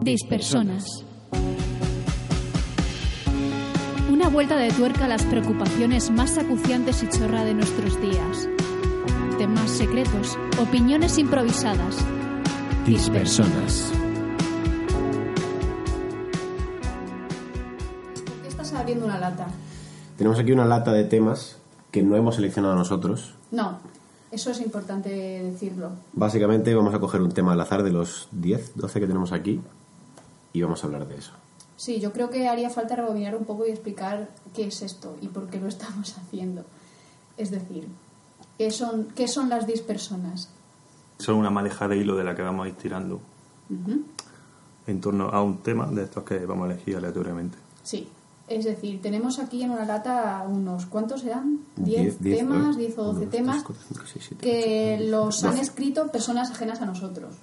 [0.00, 1.04] Dispersonas.
[4.10, 8.48] Una vuelta de tuerca a las preocupaciones más acuciantes y chorra de nuestros días.
[9.38, 11.96] Temas secretos, opiniones improvisadas.
[12.86, 13.92] Dispersonas.
[18.24, 19.48] ¿Por qué estás abriendo una lata?
[20.16, 21.58] Tenemos aquí una lata de temas
[21.90, 23.34] que no hemos seleccionado nosotros.
[23.50, 23.78] No,
[24.30, 25.90] eso es importante decirlo.
[26.12, 29.60] Básicamente vamos a coger un tema al azar de los 10, 12 que tenemos aquí
[30.52, 31.32] y vamos a hablar de eso.
[31.76, 35.28] Sí, yo creo que haría falta rebobinar un poco y explicar qué es esto y
[35.28, 36.64] por qué lo estamos haciendo.
[37.36, 37.86] Es decir,
[38.58, 40.50] ¿qué son, qué son las dispersonas?
[41.18, 43.20] Son una madeja de hilo de la que vamos a ir tirando
[44.86, 47.58] en torno a un tema de estos que vamos a elegir aleatoriamente.
[47.82, 48.08] Sí,
[48.48, 51.60] es decir, tenemos aquí en una lata unos, ¿cuántos eran?
[51.76, 52.74] Diez, 10 diez, temas, ¿no?
[52.74, 55.50] 10 o 12 Uno, dos, temas tres, cuatro, cinco, seis, siete, que ocho, los han
[55.50, 55.62] doce.
[55.62, 57.34] escrito personas ajenas a nosotros.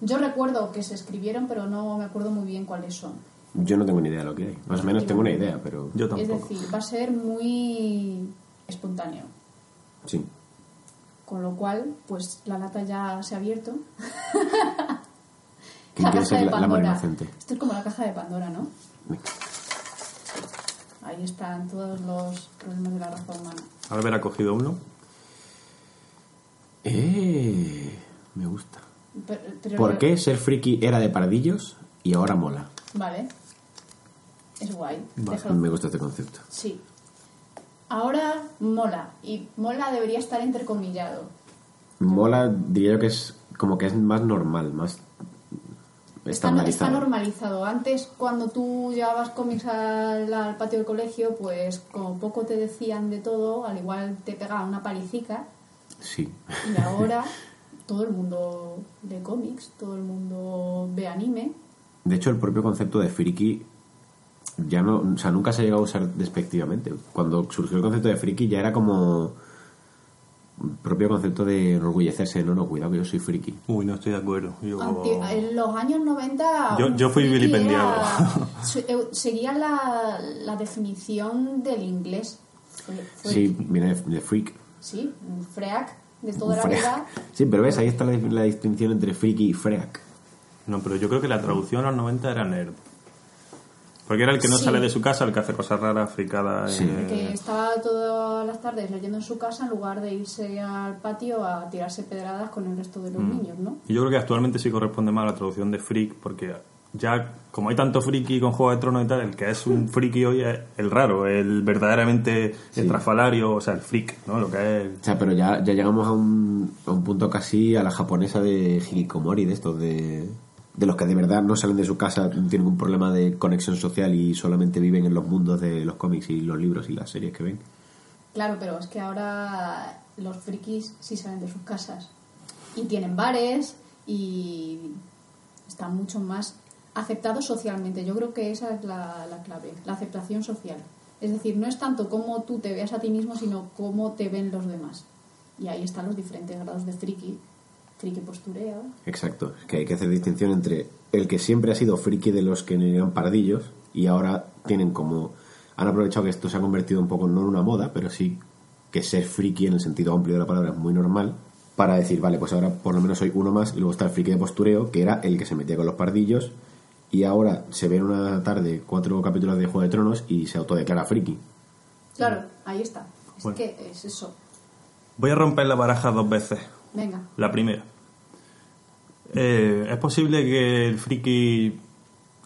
[0.00, 3.12] Yo recuerdo que se escribieron, pero no me acuerdo muy bien cuáles son.
[3.54, 4.58] Yo no tengo ni idea de lo que hay.
[4.68, 5.90] Más o menos tengo una idea, pero...
[5.94, 6.48] Yo Es tampoco.
[6.48, 8.28] decir, va a ser muy
[8.68, 9.24] espontáneo.
[10.06, 10.24] Sí.
[11.24, 13.72] Con lo cual, pues la lata ya se ha abierto.
[15.94, 16.82] ¿Quién La quiere caja ser de la, la Pandora.
[16.84, 17.28] inocente?
[17.38, 18.68] Esto es como la caja de Pandora, ¿no?
[21.02, 23.62] Ahí están todos los problemas de la raza humana.
[23.90, 24.76] Albert ha cogido uno.
[26.84, 27.98] Eh,
[28.34, 28.78] me gusta.
[29.26, 32.68] Pero- pero- ¿Por qué ser friki era de paradillos y ahora mola?
[32.94, 33.28] Vale.
[34.60, 35.04] Es guay.
[35.16, 35.40] Vale.
[35.54, 36.40] Me gusta este concepto.
[36.48, 36.80] Sí.
[37.88, 39.10] Ahora mola.
[39.22, 41.24] Y mola debería estar entrecomillado.
[42.00, 46.90] Mola, diría yo que es como que es más normal, más Está, está estandarizado.
[46.92, 47.64] normalizado.
[47.64, 53.08] Antes, cuando tú llevabas cómics al, al patio del colegio, pues como poco te decían
[53.10, 55.44] de todo, al igual te pegaban una palicica.
[56.00, 56.32] Sí.
[56.76, 57.24] Y ahora
[57.88, 58.76] todo el mundo
[59.08, 61.50] lee cómics, todo el mundo ve anime.
[62.04, 63.62] De hecho, el propio concepto de friki
[64.68, 66.92] ya no, o sea, nunca se ha llegado a usar despectivamente.
[67.12, 69.32] Cuando surgió el concepto de friki ya era como
[70.82, 73.54] propio concepto de enorgullecerse, no, no, cuidado que yo soy friki.
[73.68, 74.54] Uy, no estoy de acuerdo.
[74.60, 76.76] Yo, Aunque en los años 90...
[76.78, 77.94] Yo- yo fui vilipendiado.
[78.76, 82.38] era- Seguía la, la definición del inglés.
[82.84, 84.52] Fue- fue- Sí, viene de, de freak.
[84.80, 85.12] Sí,
[85.54, 86.78] freak de toda la Freak.
[86.80, 87.06] vida.
[87.32, 90.00] Sí, pero ves, ahí está la, la distinción entre friki y freak.
[90.66, 92.72] No, pero yo creo que la traducción a los 90 era nerd.
[94.06, 94.64] Porque era el que no Sí.
[94.64, 96.72] sale de su casa, el que hace cosas raras, fricadas.
[96.72, 96.84] Sí.
[96.84, 100.96] eh, Que estaba todas las tardes leyendo en su casa en lugar de irse al
[100.96, 103.30] patio a tirarse pedradas con el resto de los Mm.
[103.30, 103.76] niños, ¿no?
[103.86, 106.54] Y yo creo que actualmente sí corresponde más a la traducción de freak, porque
[106.92, 109.88] ya, como hay tanto friki con Juego de Tronos y tal, el que es un
[109.88, 114.38] friki hoy es el raro, el verdaderamente estrafalario, o sea, el freak, ¿no?
[114.40, 115.00] Lo que es.
[115.00, 118.40] O sea, pero ya, ya llegamos a un, a un punto casi a la japonesa
[118.40, 120.28] de hikikomori, de estos, de,
[120.74, 123.36] de los que de verdad no salen de su casa, no tienen ningún problema de
[123.36, 126.92] conexión social y solamente viven en los mundos de los cómics y los libros y
[126.94, 127.58] las series que ven.
[128.32, 132.10] Claro, pero es que ahora los frikis sí salen de sus casas
[132.76, 134.78] y tienen bares y
[135.66, 136.54] están mucho más
[136.98, 138.04] aceptados socialmente.
[138.04, 140.78] Yo creo que esa es la, la clave, la aceptación social.
[141.20, 144.28] Es decir, no es tanto cómo tú te veas a ti mismo, sino cómo te
[144.28, 145.04] ven los demás.
[145.58, 147.38] Y ahí están los diferentes grados de friki.
[147.98, 148.82] Friki postureo.
[149.06, 152.42] Exacto, es que hay que hacer distinción entre el que siempre ha sido friki de
[152.42, 155.32] los que eran paradillos y ahora tienen como...
[155.76, 158.38] Han aprovechado que esto se ha convertido un poco no en una moda, pero sí
[158.90, 161.34] que ser friki en el sentido amplio de la palabra es muy normal
[161.76, 164.10] para decir, vale, pues ahora por lo menos soy uno más y luego está el
[164.10, 166.52] friki de postureo, que era el que se metía con los pardillos
[167.10, 170.58] y ahora se ve en una tarde cuatro capítulos de Juego de Tronos y se
[170.58, 171.38] autodeclara friki.
[172.16, 173.06] Claro, ahí está.
[173.36, 173.56] Es Bueno.
[173.56, 174.34] que es eso.
[175.16, 176.58] Voy a romper la baraja dos veces.
[176.92, 177.20] Venga.
[177.36, 177.82] La primera.
[179.34, 181.78] Eh, ¿Es posible que el friki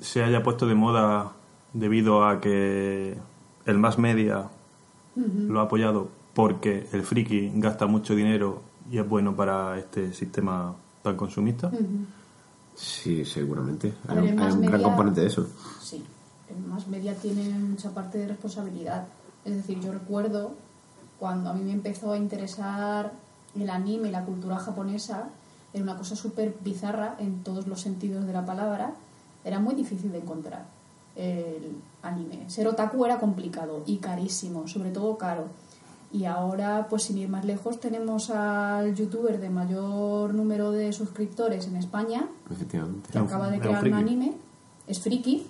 [0.01, 1.33] se haya puesto de moda
[1.73, 3.17] debido a que
[3.67, 4.49] el más media
[5.15, 10.75] lo ha apoyado porque el friki gasta mucho dinero y es bueno para este sistema
[11.03, 11.71] tan consumista?
[12.75, 13.95] Sí, seguramente.
[14.09, 15.47] Hay, ver, un, hay gran componente de eso.
[15.81, 16.03] Sí,
[16.49, 19.07] el más media tiene mucha parte de responsabilidad.
[19.45, 20.53] Es decir, yo recuerdo
[21.19, 23.13] cuando a mí me empezó a interesar
[23.55, 25.29] el anime y la cultura japonesa,
[25.73, 28.95] era una cosa súper bizarra en todos los sentidos de la palabra,
[29.45, 30.65] era muy difícil de encontrar
[31.17, 32.49] el anime.
[32.49, 35.47] Ser otaku era complicado y carísimo, sobre todo caro.
[36.13, 41.67] Y ahora, pues sin ir más lejos, tenemos al youtuber de mayor número de suscriptores
[41.67, 43.09] en España, Efectivamente.
[43.11, 44.35] que acaba de crear un anime,
[44.87, 45.47] es friki,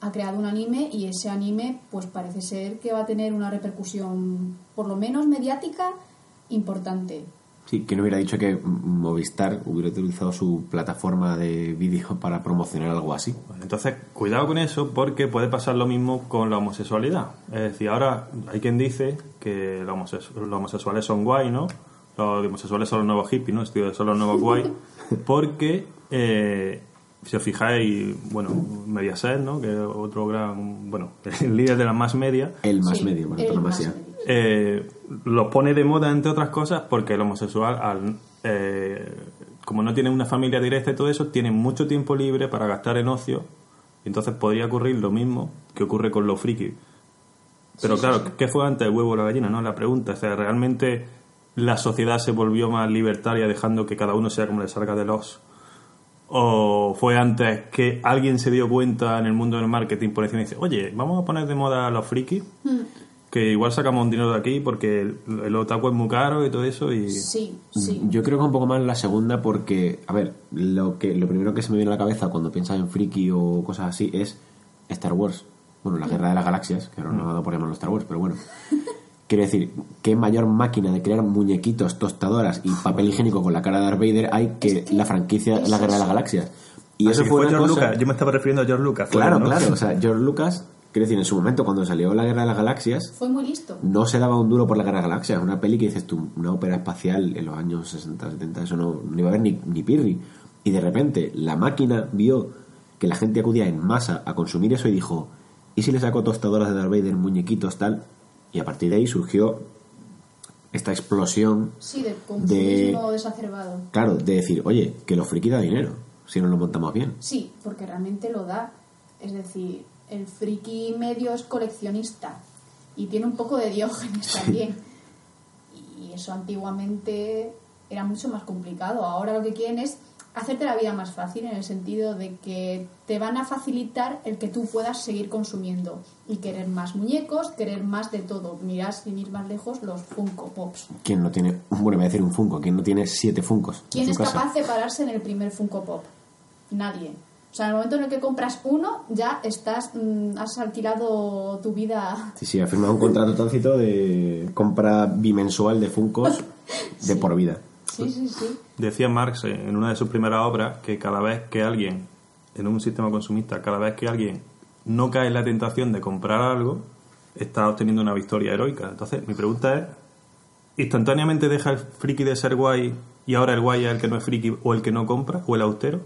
[0.00, 3.50] ha creado un anime y ese anime pues parece ser que va a tener una
[3.50, 5.90] repercusión por lo menos mediática
[6.50, 7.24] importante.
[7.68, 12.88] Sí, que no hubiera dicho que Movistar hubiera utilizado su plataforma de vídeo para promocionar
[12.90, 13.34] algo así.
[13.60, 17.32] Entonces, cuidado con eso porque puede pasar lo mismo con la homosexualidad.
[17.52, 21.66] Es decir, ahora hay quien dice que los, homosexu- los homosexuales son guay, ¿no?
[22.16, 23.66] Los homosexuales son los nuevos hippies, ¿no?
[23.92, 24.72] Son los nuevos guay.
[25.26, 26.82] Porque, eh,
[27.24, 28.48] si os fijáis, bueno,
[28.86, 29.60] Mediaset, ¿no?
[29.60, 31.10] Que es otro gran, bueno,
[31.42, 33.92] el líder de la más media, El más Sí, medio, por el más medio.
[34.26, 34.88] eh,
[35.24, 39.16] lo pone de moda, entre otras cosas, porque el homosexual, al, eh,
[39.64, 42.96] como no tiene una familia directa y todo eso, tiene mucho tiempo libre para gastar
[42.98, 43.44] en ocio.
[44.04, 46.72] Y entonces podría ocurrir lo mismo que ocurre con los frikis.
[47.80, 48.32] Pero Sí, claro, sí, sí.
[48.36, 49.48] ¿qué fue antes el huevo o la gallina?
[49.48, 50.12] No, la pregunta.
[50.12, 51.06] O sea, ¿realmente
[51.54, 55.04] la sociedad se volvió más libertaria dejando que cada uno sea como le salga de
[55.04, 55.40] los?
[56.28, 60.42] ¿O fue antes que alguien se dio cuenta en el mundo del marketing por encima
[60.42, 62.44] y dice, oye, vamos a poner de moda a los frikis?
[62.64, 62.82] Hmm.
[63.30, 66.50] Que igual sacamos un dinero de aquí porque el, el otaku es muy caro y
[66.50, 67.10] todo eso y...
[67.10, 68.00] Sí, sí.
[68.08, 71.52] Yo creo que un poco más la segunda porque, a ver, lo que lo primero
[71.52, 74.38] que se me viene a la cabeza cuando piensas en friki o cosas así es
[74.88, 75.44] Star Wars.
[75.84, 78.04] Bueno, la Guerra de las Galaxias, que ahora no ha dado por llamarlo Star Wars,
[78.08, 78.36] pero bueno.
[79.28, 83.78] Quiero decir, ¿qué mayor máquina de crear muñequitos, tostadoras y papel higiénico con la cara
[83.78, 86.08] de Darth Vader hay que, Es que la franquicia es La Guerra de las.
[86.08, 86.50] Galaxias?
[86.96, 87.80] Y Así eso fue una George cosa...
[87.84, 87.98] Lucas.
[88.00, 89.08] Yo me estaba refiriendo a George Lucas.
[89.10, 89.44] Claro, ¿no?
[89.44, 89.72] claro.
[89.72, 92.56] O sea, George Lucas, quiero decir, en su momento cuando salió La Guerra de las
[92.56, 93.78] Galaxias, Fue muy listo.
[93.82, 95.42] no se daba un duro por la Guerra de las Galaxias.
[95.42, 99.00] Una peli que dices tú, una ópera espacial en los años 60, 70, eso no,
[99.08, 100.18] no iba a haber ni, ni pirri.
[100.64, 102.50] Y de repente la máquina vio
[102.98, 105.28] que la gente acudía en masa a consumir eso y dijo,
[105.76, 108.02] ¿y si le saco tostadoras de Darth Vader, muñequitos, tal?
[108.52, 109.60] Y a partir de ahí surgió
[110.72, 113.80] esta explosión, Sí, de consumismo desacerbado.
[113.90, 115.92] claro, de decir, oye, que los friki da dinero,
[116.26, 117.14] si no lo montamos bien.
[117.20, 118.72] Sí, porque realmente lo da.
[119.20, 122.38] Es decir, el friki medio es coleccionista
[122.96, 124.76] y tiene un poco de diógenes también.
[126.00, 127.52] Y eso antiguamente
[127.90, 129.04] era mucho más complicado.
[129.04, 129.98] Ahora lo que quieren es
[130.34, 134.38] hacerte la vida más fácil en el sentido de que te van a facilitar el
[134.38, 138.58] que tú puedas seguir consumiendo y querer más muñecos, querer más de todo.
[138.62, 140.88] Mirad sin ir más lejos los Funko Pops.
[141.02, 143.78] ¿Quién no tiene, bueno, voy a decir un Funko, ¿quién no tiene siete Funcos?
[143.78, 144.32] en ¿Quién es casa?
[144.32, 146.04] capaz de pararse en el primer Funko Pop?
[146.70, 147.12] Nadie.
[147.58, 151.58] O sea, en el momento en el que compras uno, ya estás, mm, has alquilado
[151.60, 152.32] tu vida.
[152.36, 156.38] Sí, sí, ha firmado un contrato tácito de compra bimensual de Funcos
[157.04, 157.58] de por vida.
[157.92, 158.56] Sí, sí, sí.
[158.76, 162.06] Decía Marx en una de sus primeras obras que cada vez que alguien,
[162.54, 164.40] en un sistema consumista, cada vez que alguien
[164.84, 166.82] no cae en la tentación de comprar algo,
[167.34, 168.88] está obteniendo una victoria heroica.
[168.88, 169.84] Entonces, mi pregunta es,
[170.76, 172.94] ¿instantáneamente deja el friki de ser guay
[173.26, 175.42] y ahora el guay es el que no es friki o el que no compra
[175.48, 176.02] o el austero?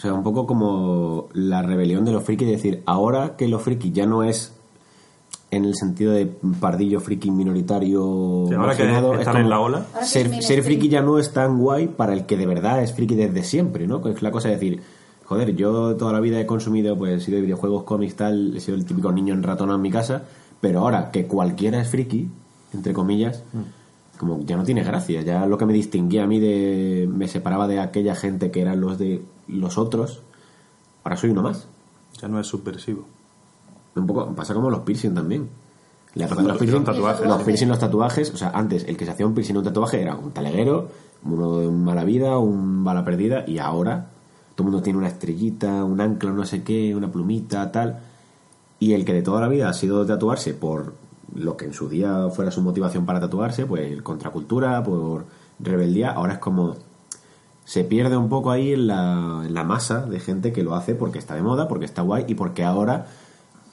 [0.00, 3.60] O sea, un poco como la rebelión de los frikis, es decir, ahora que los
[3.60, 4.54] frikis ya no es
[5.50, 6.24] en el sentido de
[6.58, 9.86] pardillo friki minoritario Sí, ahora que es están como en la ola.
[10.02, 13.14] Ser, ser friki ya no es tan guay para el que de verdad es friki
[13.14, 14.00] desde siempre, ¿no?
[14.08, 14.80] Es la cosa de decir,
[15.26, 18.60] joder, yo toda la vida he consumido, pues he sido de videojuegos, cómics, tal, he
[18.60, 20.22] sido el típico niño enratonado en mi casa,
[20.62, 22.26] pero ahora que cualquiera es friki,
[22.72, 23.42] entre comillas,
[24.20, 27.66] como ya no tiene gracia, ya lo que me distinguía a mí de, me separaba
[27.66, 30.20] de aquella gente que eran los de los otros,
[31.02, 31.66] ahora soy uno más.
[32.20, 33.06] Ya no es subversivo.
[33.94, 35.48] Un poco, pasa como los piercing también.
[36.12, 39.12] La los Los piercing, tatuajes, los piercing, los tatuajes, o sea, antes el que se
[39.12, 40.88] hacía un piercing o un tatuaje era un taleguero,
[41.24, 44.10] uno de mala vida, un bala perdida, y ahora
[44.54, 48.00] todo el mundo tiene una estrellita, un ancla, no sé qué, una plumita, tal.
[48.80, 50.92] Y el que de toda la vida ha sido tatuarse por
[51.34, 55.26] lo que en su día fuera su motivación para tatuarse, pues contracultura, por
[55.58, 56.76] rebeldía, ahora es como
[57.64, 60.94] se pierde un poco ahí en la, en la masa de gente que lo hace
[60.94, 63.06] porque está de moda, porque está guay y porque ahora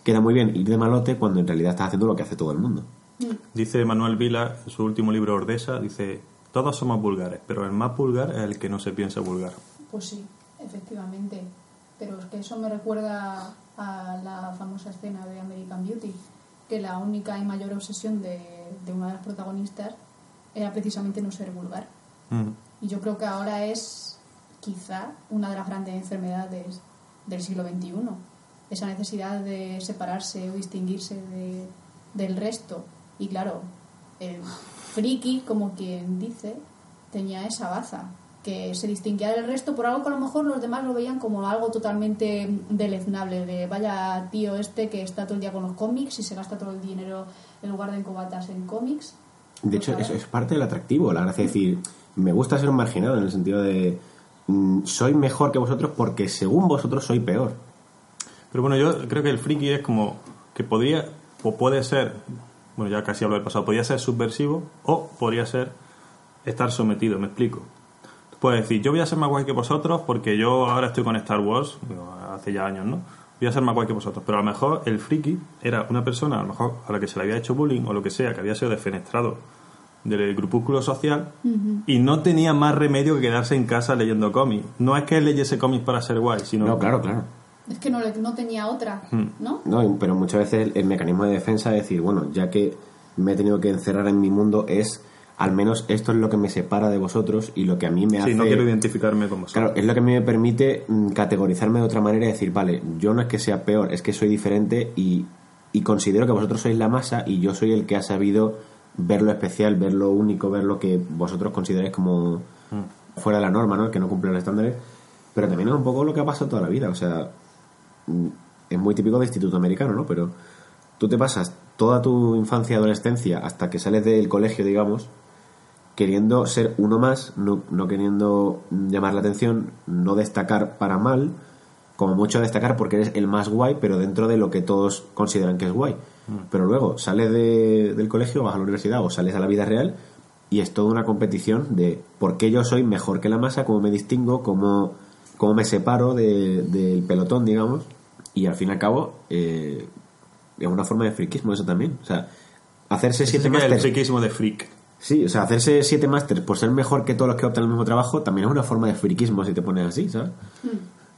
[0.04, 2.52] queda muy bien ir de malote cuando en realidad estás haciendo lo que hace todo
[2.52, 2.84] el mundo.
[3.54, 6.22] Dice Manuel Vila en su último libro Ordesa, dice,
[6.52, 9.54] todos somos vulgares, pero el más vulgar es el que no se piensa vulgar.
[9.90, 10.24] Pues sí,
[10.60, 11.42] efectivamente.
[11.98, 16.14] Pero es que eso me recuerda a la famosa escena de American Beauty,
[16.70, 18.40] que la única y mayor obsesión de,
[18.86, 19.96] de una de las protagonistas
[20.56, 21.88] era precisamente no ser vulgar.
[22.30, 22.50] Mm.
[22.82, 24.20] Y yo creo que ahora es
[24.60, 26.82] quizá una de las grandes enfermedades
[27.26, 27.94] del siglo XXI.
[28.70, 31.68] Esa necesidad de separarse o distinguirse de-
[32.14, 32.84] del resto.
[33.20, 33.62] Y claro,
[34.20, 34.42] el
[34.94, 36.56] friki, como quien dice,
[37.12, 38.06] tenía esa baza,
[38.48, 41.20] que se distinguía del resto por algo que a lo mejor los demás lo veían
[41.20, 45.74] como algo totalmente deleznable, de vaya tío este que está todo el día con los
[45.74, 47.26] cómics y se gasta todo el dinero
[47.62, 49.16] en lugar de en cobatas en cómics.
[49.64, 51.80] De hecho, Pues, es, es parte del atractivo, la gracia de decir,
[52.16, 54.00] me gusta ser un marginado en el sentido de,
[54.48, 57.52] mm, soy mejor que vosotros porque según vosotros soy peor.
[58.50, 60.16] Pero bueno, yo creo que el friki es como
[60.54, 61.04] que podría
[61.44, 62.14] o puede ser,
[62.78, 65.72] bueno, ya casi hablo del pasado, podría ser subversivo o podría ser
[66.46, 67.64] estar sometido, me explico.
[68.38, 71.04] Tú puedes decir, yo voy a ser más guay que vosotros porque yo ahora estoy
[71.04, 71.78] con Star Wars,
[72.34, 73.00] hace ya años, ¿no?
[73.40, 74.24] Voy a ser más guay que vosotros.
[74.26, 77.08] Pero a lo mejor el friki era una persona, a lo mejor a la que
[77.08, 79.38] se le había hecho bullying o lo que sea, que había sido defenestrado
[80.04, 81.32] del grupúsculo social
[81.86, 84.66] y no tenía más remedio que quedarse en casa leyendo cómics.
[84.80, 87.24] No es que él leyese cómics para ser guay, sino No, claro, claro.
[87.70, 89.02] Es que no, le- no tenía otra,
[89.40, 89.62] ¿no?
[89.66, 92.78] No, y- pero muchas veces el, el mecanismo de defensa es decir, bueno, ya que
[93.18, 95.04] me he tenido que encerrar en mi mundo es,
[95.38, 98.08] al menos esto es lo que me separa de vosotros y lo que a mí
[98.08, 98.32] me hace...
[98.32, 99.64] Sí, no quiero identificarme con vosotros.
[99.64, 102.52] Claro, es lo que a mí me permite mm, categorizarme de otra manera y decir,
[102.52, 105.26] vale, yo no es que sea peor, es que soy diferente y,
[105.74, 108.58] y considero que vosotros sois la masa y yo soy el que ha sabido
[108.98, 112.42] ver lo especial, ver lo único, ver lo que vosotros consideráis como
[113.16, 113.86] fuera de la norma, ¿no?
[113.86, 114.76] El que no cumple los estándares.
[115.36, 117.30] Pero también es un poco lo que ha pasado toda la vida, o sea,
[118.08, 118.28] mm,
[118.72, 120.04] es muy típico de instituto americano, ¿no?
[120.08, 120.32] Pero
[120.98, 125.10] tú te pasas toda tu infancia y adolescencia hasta que sales del colegio, digamos,
[125.98, 131.32] queriendo ser uno más, no, no queriendo llamar la atención, no destacar para mal,
[131.98, 135.58] como mucho destacar porque eres el más guay, pero dentro de lo que todos consideran
[135.58, 135.96] que es guay.
[136.52, 139.66] Pero luego sales de- del colegio, vas a la universidad o sales a la vida
[139.66, 139.96] real
[140.50, 143.82] y es toda una competición de por qué yo soy mejor que la masa, cómo
[143.82, 144.94] me distingo, cómo,
[145.38, 147.86] cómo me separo de- del pelotón, digamos.
[148.36, 149.88] Y al fin y al cabo, eh,
[150.60, 151.98] es una forma de friquismo eso también.
[152.04, 152.30] O sea,
[152.90, 154.70] hacerse siete el friquismo de freak.
[155.00, 157.70] Sí, o sea, hacerse siete másters por ser mejor que todos los que optan el
[157.70, 160.32] mismo trabajo también es una forma de friquismo si te pones así, ¿sabes?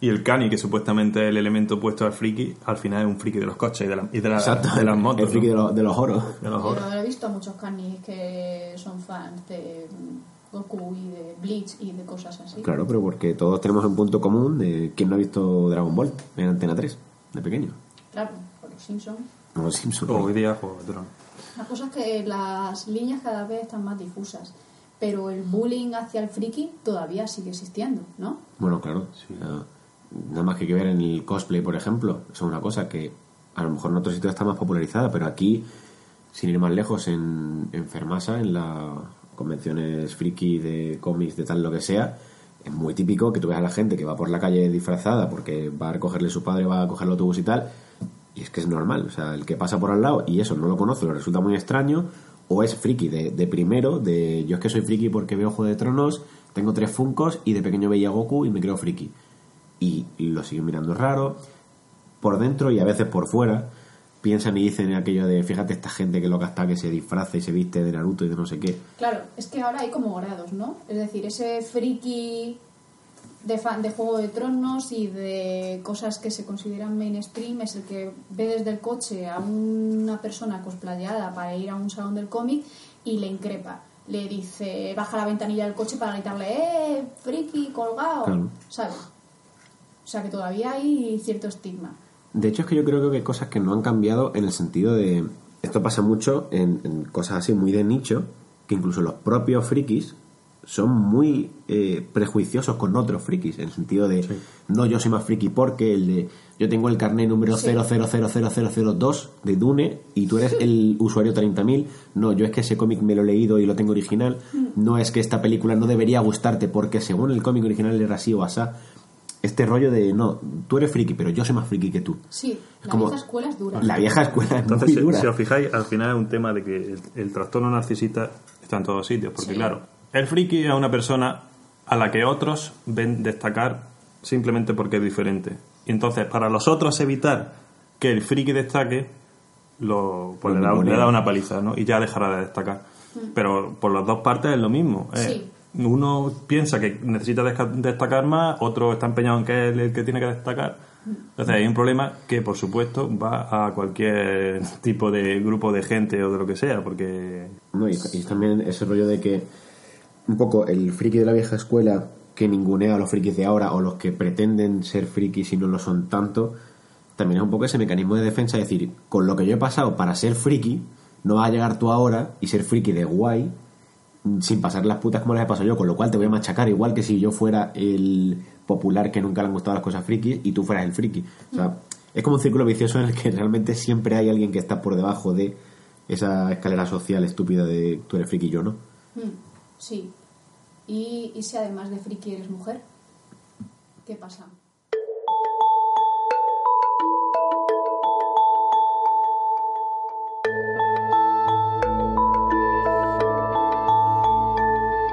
[0.02, 3.20] Y el cani, que supuestamente es el elemento opuesto al friki, al final es un
[3.20, 5.22] friki de los coches y de, la- y de, la- Exacto, de las motos.
[5.24, 5.52] el friki ¿no?
[5.54, 6.24] de, los- de los oros.
[6.42, 6.98] De los Pero horror.
[6.98, 11.92] he visto a muchos canis que son fans de mm, Goku y de Bleach y
[11.92, 12.62] de cosas así.
[12.62, 16.12] Claro, pero porque todos tenemos un punto común de quién no ha visto Dragon Ball
[16.38, 16.98] en Antena 3,
[17.34, 17.70] de pequeño.
[18.14, 18.32] Claro,
[18.62, 19.20] por los Simpsons.
[19.58, 20.12] O los Simpsons.
[20.12, 21.10] Hoy día Juego de Tronos.
[21.58, 24.54] La cosa es que las líneas cada vez están más difusas,
[25.00, 28.38] pero el bullying hacia el friki todavía sigue existiendo, ¿no?
[28.60, 29.08] Bueno, claro.
[29.12, 29.64] o sea,
[30.32, 32.22] nada más que que ver en el cosplay, por ejemplo.
[32.32, 33.12] Es una cosa que
[33.56, 35.64] a lo mejor en otros sitios está más popularizada, pero aquí,
[36.32, 39.00] sin ir más lejos, en, en Fermasa, en las
[39.36, 42.18] convenciones friki de cómics, de tal lo que sea,
[42.64, 45.30] es muy típico que tú veas a la gente que va por la calle disfrazada
[45.30, 47.72] porque va a recogerle su padre, va a coger el autobús y tal.
[48.40, 50.56] Y es que es normal, o sea, el que pasa por al lado y eso
[50.56, 52.06] no lo conoce, lo resulta muy extraño,
[52.48, 55.76] o es friki de, primero, de yo es que soy friki porque veo Juego de
[55.76, 56.22] Tronos,
[56.54, 59.12] tengo tres funcos y de pequeño veía Goku y me creo friki.
[59.82, 61.36] Y, y lo siguen mirando raro,
[62.22, 63.70] por dentro y a veces por fuera,
[64.22, 67.42] piensan y dicen aquello de fíjate esta gente que loca está que se disfraza y
[67.42, 68.78] se viste de Naruto y de no sé qué.
[68.98, 70.78] Claro, es que ahora hay como grados, ¿no?
[70.88, 72.58] Es decir, ese friki
[73.44, 77.84] de fan de Juego de Tronos y de cosas que se consideran mainstream es el
[77.84, 82.28] que ve desde el coche a una persona cosplayada para ir a un salón del
[82.28, 82.66] cómic
[83.06, 83.82] y le increpa.
[84.08, 88.26] Le dice, baja la ventanilla del coche para gritarle, ¡eh, friki, colgado!
[88.26, 88.50] Claro.
[88.68, 88.96] ¿Sabes?
[90.04, 91.92] O sea que todavía hay cierto estigma.
[92.34, 94.52] De hecho, es que yo creo que hay cosas que no han cambiado en el
[94.52, 95.26] sentido de.
[95.62, 98.24] Esto pasa mucho en, en cosas así muy de nicho,
[98.68, 100.16] que incluso los propios frikis
[100.64, 104.26] son muy eh, prejuiciosos con otros frikis, en el sentido de.
[104.68, 106.30] No, yo soy más friki porque el de.
[106.60, 107.68] Yo tengo el carnet número Sí.
[107.74, 111.86] 0000002 de Dune y tú eres el usuario 30.000.
[112.16, 114.38] No, yo es que ese cómic me lo he leído y lo tengo original.
[114.76, 118.34] No es que esta película no debería gustarte porque según el cómic original era así
[118.34, 118.78] o asá.
[119.42, 122.18] Este rollo de, no, tú eres friki, pero yo soy más friki que tú.
[122.28, 123.82] Sí, Es la como- vieja escuela es dura.
[123.82, 125.22] La vieja escuela es Entonces, muy si, dura.
[125.22, 128.76] si os fijáis, al final es un tema de que el, el trastorno narcisista está
[128.78, 129.32] en todos sitios.
[129.34, 129.56] Porque, Sí.
[129.56, 129.80] claro,
[130.14, 131.42] el friki es una persona
[131.86, 133.84] a la que otros ven destacar
[134.22, 135.58] simplemente porque es diferente.
[135.86, 137.54] Y entonces, para los otros evitar
[138.00, 139.08] que el friki destaque,
[139.80, 141.74] lo, pues le, da, le da una paliza, ¿no?
[141.76, 142.82] Y ya dejará de destacar.
[143.34, 145.10] Pero por las dos partes es lo mismo.
[145.14, 145.18] eh.
[145.18, 145.52] Sí.
[145.76, 150.20] Uno piensa que necesita destacar más, otro está empeñado en que es el que tiene
[150.20, 150.78] que destacar.
[151.06, 156.24] Entonces hay un problema que, por supuesto, va a cualquier tipo de grupo de gente
[156.24, 159.44] o de lo que sea, porque No, y, y también ese rollo de que
[160.30, 163.74] un poco el friki de la vieja escuela que ningunea a los frikis de ahora
[163.74, 166.54] o los que pretenden ser frikis y no lo son tanto,
[167.16, 169.58] también es un poco ese mecanismo de defensa, es decir, con lo que yo he
[169.58, 170.84] pasado para ser friki,
[171.24, 173.52] no vas a llegar tú ahora y ser friki de guay
[174.42, 176.30] sin pasar las putas como las he pasado yo, con lo cual te voy a
[176.30, 180.06] machacar igual que si yo fuera el popular que nunca le han gustado las cosas
[180.06, 181.26] frikis y tú fueras el friki.
[181.54, 181.80] O sea,
[182.14, 184.96] es como un círculo vicioso en el que realmente siempre hay alguien que está por
[184.96, 185.58] debajo de
[186.08, 188.72] esa escalera social estúpida de tú eres friki y yo no.
[189.16, 190.12] Mm, Sí.
[190.90, 192.82] Y, y si además de friki eres mujer,
[194.08, 194.48] ¿qué pasa?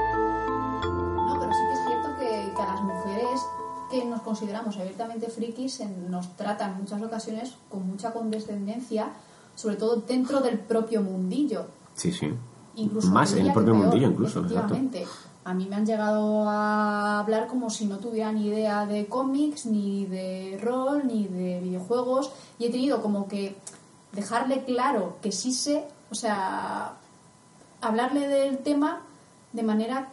[0.07, 3.41] No, pero sí que es cierto que, que a las mujeres
[3.91, 9.09] que nos consideramos abiertamente frikis nos trata en muchas ocasiones con mucha condescendencia,
[9.55, 11.67] sobre todo dentro del propio mundillo.
[11.95, 12.33] Sí, sí.
[12.77, 14.41] Incluso Más en el propio peor, mundillo, incluso.
[14.41, 14.77] exacto.
[15.47, 19.65] A mí me han llegado a hablar como si no tuviera ni idea de cómics,
[19.65, 22.33] ni de rol, ni de videojuegos.
[22.59, 23.55] Y he tenido como que
[24.11, 26.95] dejarle claro que sí sé, o sea,
[27.81, 29.03] hablarle del tema
[29.53, 30.09] de manera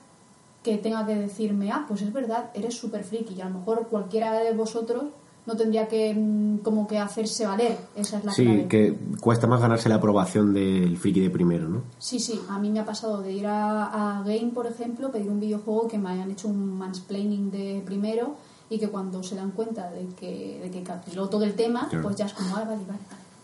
[0.62, 3.34] que tenga que decirme, ah, pues es verdad, eres súper friki.
[3.34, 5.06] Y a lo mejor cualquiera de vosotros
[5.46, 7.78] no tendría que mm, como que hacerse valer.
[7.96, 8.68] Esa es la Sí, clave.
[8.68, 11.82] que cuesta más ganarse la aprobación del friki de primero, ¿no?
[12.00, 15.30] Sí, sí, a mí me ha pasado de ir a, a Game, por ejemplo, pedir
[15.30, 18.36] un videojuego que me hayan hecho un mansplaining de primero
[18.70, 22.04] y que cuando se dan cuenta de que, de que capiló todo el tema, Claro.
[22.06, 23.00] pues ya es como, ah, vale, vale, vale,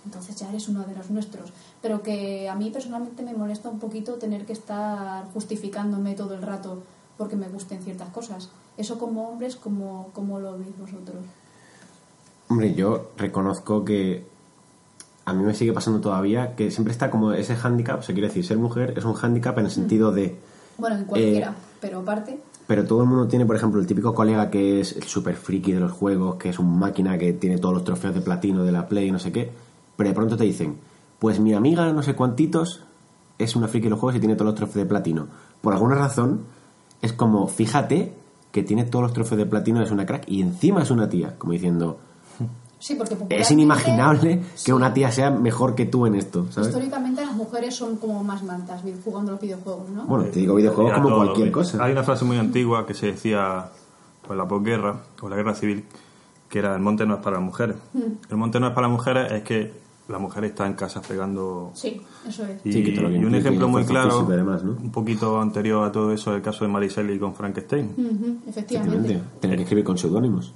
[0.05, 1.51] entonces ya eres uno de los nuestros.
[1.81, 6.41] Pero que a mí personalmente me molesta un poquito tener que estar justificándome todo el
[6.41, 6.81] rato
[7.17, 8.49] porque me gusten ciertas cosas.
[8.77, 11.17] Eso como hombres, como, como lo veis vosotros?
[12.49, 14.25] Hombre, yo reconozco que
[15.25, 18.27] a mí me sigue pasando todavía que siempre está como ese hándicap, o sea, quiere
[18.27, 20.35] decir, ser mujer es un hándicap en el sentido de...
[20.77, 22.39] Bueno, en cualquiera, Eh, pero aparte...
[22.65, 25.71] Pero todo el mundo tiene, por ejemplo, el típico colega que es el super friki
[25.71, 28.71] de los juegos, que es un máquina que tiene todos los trofeos de platino de
[28.71, 29.51] la Play, no sé qué.
[29.95, 30.77] Pero de pronto te dicen,
[31.19, 32.83] pues mi amiga no sé cuantitos
[33.37, 35.27] es una friki de los juegos y tiene todos los trofeos de platino.
[35.61, 36.41] Por alguna razón,
[37.01, 38.13] es como, fíjate
[38.51, 41.37] que tiene todos los trofeos de platino, es una crack y encima es una tía.
[41.37, 41.99] Como diciendo,
[42.79, 44.65] Sí, porque es inimaginable Sí.
[44.65, 46.69] que una tía sea mejor que tú en esto, ¿sabes?
[46.69, 50.05] Históricamente las mujeres son como más mantas jugando los videojuegos, ¿no?
[50.05, 51.83] Bueno, te digo videojuegos como todo, cualquier cosa.
[51.83, 53.69] Hay una frase muy antigua que se decía
[54.25, 55.83] pues la posguerra o la guerra civil,
[56.47, 57.75] que era el monte no es para las mujeres.
[57.93, 57.99] Mm.
[58.31, 59.73] El monte no es para las mujeres es que
[60.07, 62.65] la mujer está en casa pegando Sí, eso es.
[62.65, 66.63] y, Sí, que un ejemplo muy claro, un poquito anterior a todo eso, el caso
[66.65, 68.39] de Mary Shelley con Frankenstein.
[68.47, 70.53] Efectivamente, tener que escribir con seudónimos.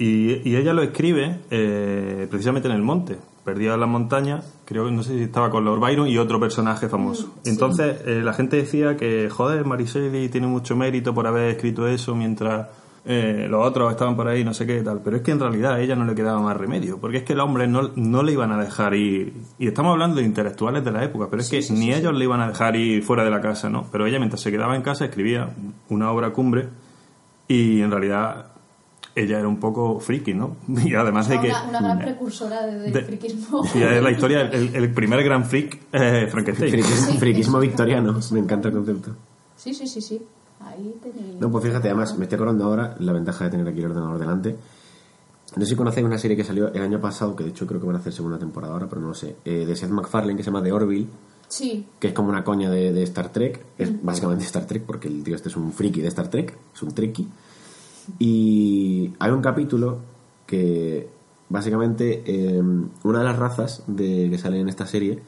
[0.00, 4.86] Y, y ella lo escribe eh, precisamente en el monte, perdida en las montañas, creo
[4.86, 7.26] que no sé si estaba con Lord Byron y otro personaje famoso.
[7.26, 7.50] Mm, sí.
[7.50, 11.86] Entonces eh, la gente decía que, joder, Mary Shelley tiene mucho mérito por haber escrito
[11.86, 12.68] eso mientras
[13.04, 15.02] eh, los otros estaban por ahí, no sé qué tal.
[15.04, 17.34] Pero es que en realidad a ella no le quedaba más remedio, porque es que
[17.34, 19.34] el hombre no, no le iban a dejar ir.
[19.58, 22.40] Y estamos hablando de intelectuales de la época, pero es que ni ellos le iban
[22.40, 23.86] a dejar ir fuera de la casa, ¿no?
[23.92, 25.50] Pero ella mientras se quedaba en casa escribía
[25.90, 26.68] una obra cumbre
[27.48, 28.49] y en realidad
[29.22, 30.56] ella era un poco friki, ¿no?
[30.84, 31.48] Y además de que...
[31.48, 33.64] una, una gran precursora de- del de- friquismo.
[33.64, 36.70] Sí, es la historia, el, el primer gran freak eh, Frankenstein.
[36.70, 39.14] Friquismo, friquismo victoriano, me encanta el concepto.
[39.56, 40.20] Sí, sí, sí, sí.
[40.60, 41.40] Ahí tenéis...
[41.40, 44.18] No, pues fíjate, además, me estoy acordando ahora la ventaja de tener aquí el ordenador
[44.18, 44.56] delante.
[45.56, 47.80] No sé si conocéis una serie que salió el año pasado, que de hecho creo
[47.80, 50.36] que van a hacer segunda temporada ahora, pero no lo sé, eh, de Seth MacFarlane,
[50.36, 51.06] que se llama The Orville,
[51.48, 55.08] Sí, que es como una coña de, de Star Trek, es básicamente Star Trek, porque
[55.08, 57.26] el tío este es un friki de Star Trek, es un trekkie.
[58.18, 59.98] Y hay un capítulo
[60.46, 61.08] que
[61.48, 62.62] básicamente eh,
[63.04, 65.20] una de las razas de, que sale en esta serie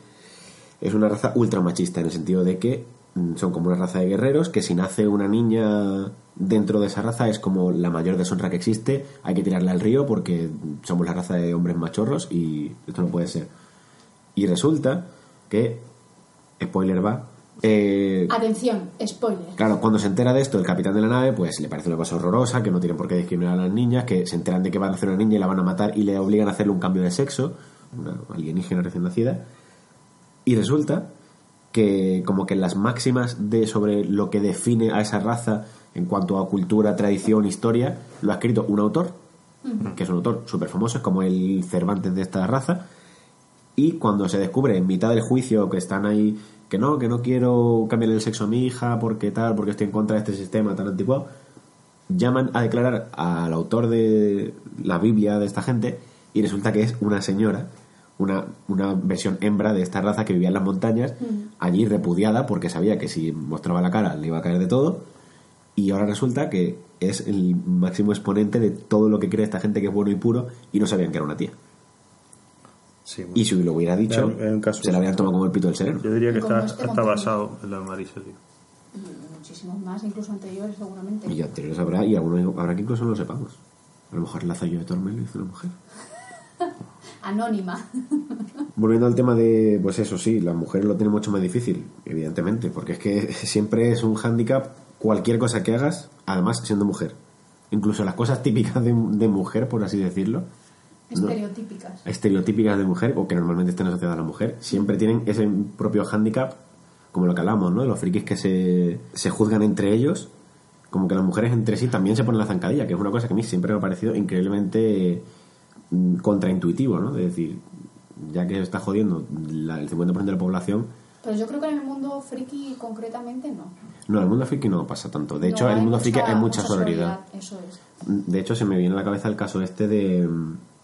[0.80, 4.00] es una raza ultra machista, en el sentido de que mm, son como una raza
[4.00, 8.16] de guerreros que si nace una niña dentro de esa raza es como la mayor
[8.16, 10.50] deshonra que existe, hay que tirarla al río porque
[10.82, 13.48] somos la raza de hombres machorros y esto no puede ser.
[14.34, 15.06] Y resulta
[15.48, 15.78] que,
[16.62, 17.26] spoiler va,
[17.60, 19.54] eh, atención, spoiler.
[19.56, 21.98] Claro, cuando se entera de esto el capitán de la nave, pues le parece una
[21.98, 24.70] cosa horrorosa, que no tienen por qué discriminar a las niñas, que se enteran de
[24.70, 26.52] que van a hacer una niña y la van a matar y le obligan a
[26.52, 27.54] hacerle un cambio de sexo,
[27.96, 29.44] una alienígena recién nacida.
[30.44, 31.10] Y resulta
[31.70, 36.38] que como que las máximas de sobre lo que define a esa raza en cuanto
[36.38, 39.12] a cultura, tradición, historia, lo ha escrito un autor,
[39.94, 42.86] que es un autor súper famoso, es como el Cervantes de esta raza,
[43.76, 46.38] y cuando se descubre en mitad del juicio que están ahí
[46.72, 49.88] que no, que no quiero cambiar el sexo a mi hija porque tal, porque estoy
[49.88, 51.26] en contra de este sistema tan anticuado,
[52.08, 55.98] llaman a declarar al autor de la Biblia de esta gente
[56.32, 57.66] y resulta que es una señora,
[58.16, 61.12] una, una versión hembra de esta raza que vivía en las montañas,
[61.58, 65.00] allí repudiada porque sabía que si mostraba la cara le iba a caer de todo
[65.76, 69.82] y ahora resulta que es el máximo exponente de todo lo que cree esta gente
[69.82, 71.50] que es bueno y puro y no sabían que era una tía.
[73.04, 73.34] Sí, bueno.
[73.36, 76.00] Y si lo hubiera dicho, caso- se la habrían tomado como el pito del sereno.
[76.02, 77.78] Yo diría que está, este está basado en la.
[77.78, 78.34] Y
[79.38, 81.32] muchísimos más, incluso anteriores seguramente.
[81.32, 83.52] Y anteriores habrá, y algunos habrá que incluso no lo sepamos.
[84.12, 85.70] A lo mejor la yo de Tormel lo hizo una mujer.
[87.22, 87.84] Anónima.
[88.76, 92.70] Volviendo al tema de, pues eso sí, las mujeres lo tienen mucho más difícil, evidentemente,
[92.70, 97.14] porque es que siempre es un hándicap cualquier cosa que hagas, además siendo mujer.
[97.70, 100.44] Incluso las cosas típicas de, de mujer, por así decirlo,
[101.20, 101.28] ¿no?
[101.28, 102.06] Estereotípicas.
[102.06, 106.04] estereotípicas de mujer, o que normalmente están asociadas a la mujer, siempre tienen ese propio
[106.04, 106.54] hándicap,
[107.12, 107.82] como lo que hablamos, ¿no?
[107.82, 110.28] De los frikis que se, se juzgan entre ellos,
[110.90, 113.26] como que las mujeres entre sí también se ponen la zancadilla, que es una cosa
[113.26, 115.22] que a mí siempre me ha parecido increíblemente
[115.90, 117.10] mm, contraintuitivo, ¿no?
[117.16, 117.58] Es decir,
[118.32, 120.86] ya que se está jodiendo la- el 50% de la población,
[121.24, 123.64] Pero yo creo que en el mundo friki concretamente no.
[124.08, 125.38] no, en el mundo friki no pasa tanto.
[125.38, 127.20] De hecho, en el mundo mucha- friki hay mucha mucha sororidad.
[127.32, 127.78] Eso es.
[128.26, 130.28] De hecho, se me viene a la cabeza el caso este de...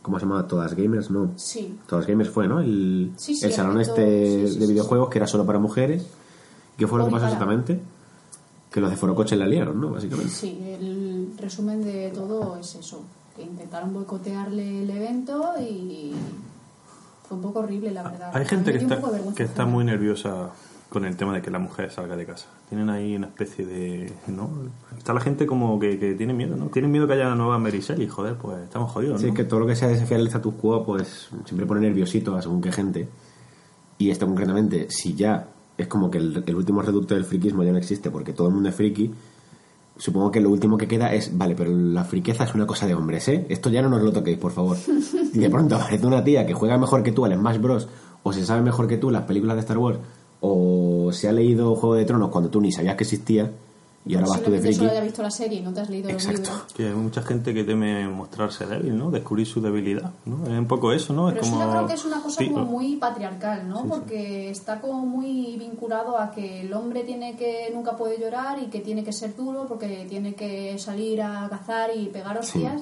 [0.09, 0.47] ¿Cómo se llama?
[0.47, 1.33] Todas Gamers, ¿no?
[1.37, 1.79] Sí.
[1.87, 2.61] Todas Gamers fue, ¿no?
[2.61, 5.59] El, Sí, sí, el salón este sí, sí, de sí, videojuegos que era solo para
[5.59, 6.07] mujeres.
[6.79, 7.79] ¿Qué fue lo que pasó exactamente?
[8.73, 9.91] Que los de Forocoche la liaron, ¿no?
[9.91, 10.33] Básicamente.
[10.33, 13.03] Sí, el resumen de todo es eso.
[13.37, 16.15] Que intentaron boicotearle el evento y
[17.29, 18.31] fue un poco horrible, la verdad.
[18.33, 18.99] Hay A gente que está,
[19.37, 20.53] que está muy nerviosa
[20.89, 22.47] con el tema de que la mujer salga de casa.
[22.69, 24.11] Tienen ahí una especie de...
[24.29, 24.49] ¿no?
[24.97, 26.67] Está la gente como que, que tiene miedo, ¿no?
[26.67, 29.33] Tienen miedo que haya una nueva Mary Shelley, joder, pues estamos jodidos, Sí, ¿no?
[29.33, 32.41] es que todo lo que sea desafiar el status quo, pues siempre pone nerviosito a
[32.43, 33.09] según qué gente.
[33.99, 37.73] Y esto concretamente, si ya es como que el, el último reducto del friquismo ya
[37.73, 39.11] no existe porque todo el mundo es friki,
[39.99, 42.95] supongo que lo último que queda es, vale, pero la friqueza es una cosa de
[42.95, 43.45] hombres, ¿eh?
[43.51, 44.77] Esto ya no nos lo toquéis, por favor.
[45.35, 47.87] Y de pronto aparece una tía que juega mejor que tú al Smash Bros.
[48.23, 49.99] o se sabe mejor que tú las películas de Star Wars
[50.41, 53.51] o se ha leído Juego de Tronos cuando tú ni sabías que existía
[54.07, 54.75] y ahora vas tú de friki.
[54.77, 56.51] solo haya visto la serie y no te has leído Exacto.
[56.51, 56.73] los.
[56.73, 59.11] Que hay mucha gente que teme mostrarse débil, ¿no?
[59.11, 60.45] Descubrir su debilidad, ¿no?
[60.47, 61.27] Es un poco eso, ¿no?
[61.27, 61.67] Pero es eso como...
[61.67, 63.77] yo creo que es una cosa Sí, como muy patriarcal, ¿no?
[63.77, 63.89] Sí, sí.
[63.91, 68.67] Porque está como muy vinculado a que el hombre tiene que nunca puede llorar y
[68.67, 72.81] que tiene que ser duro porque tiene que salir a cazar y pegar hostias.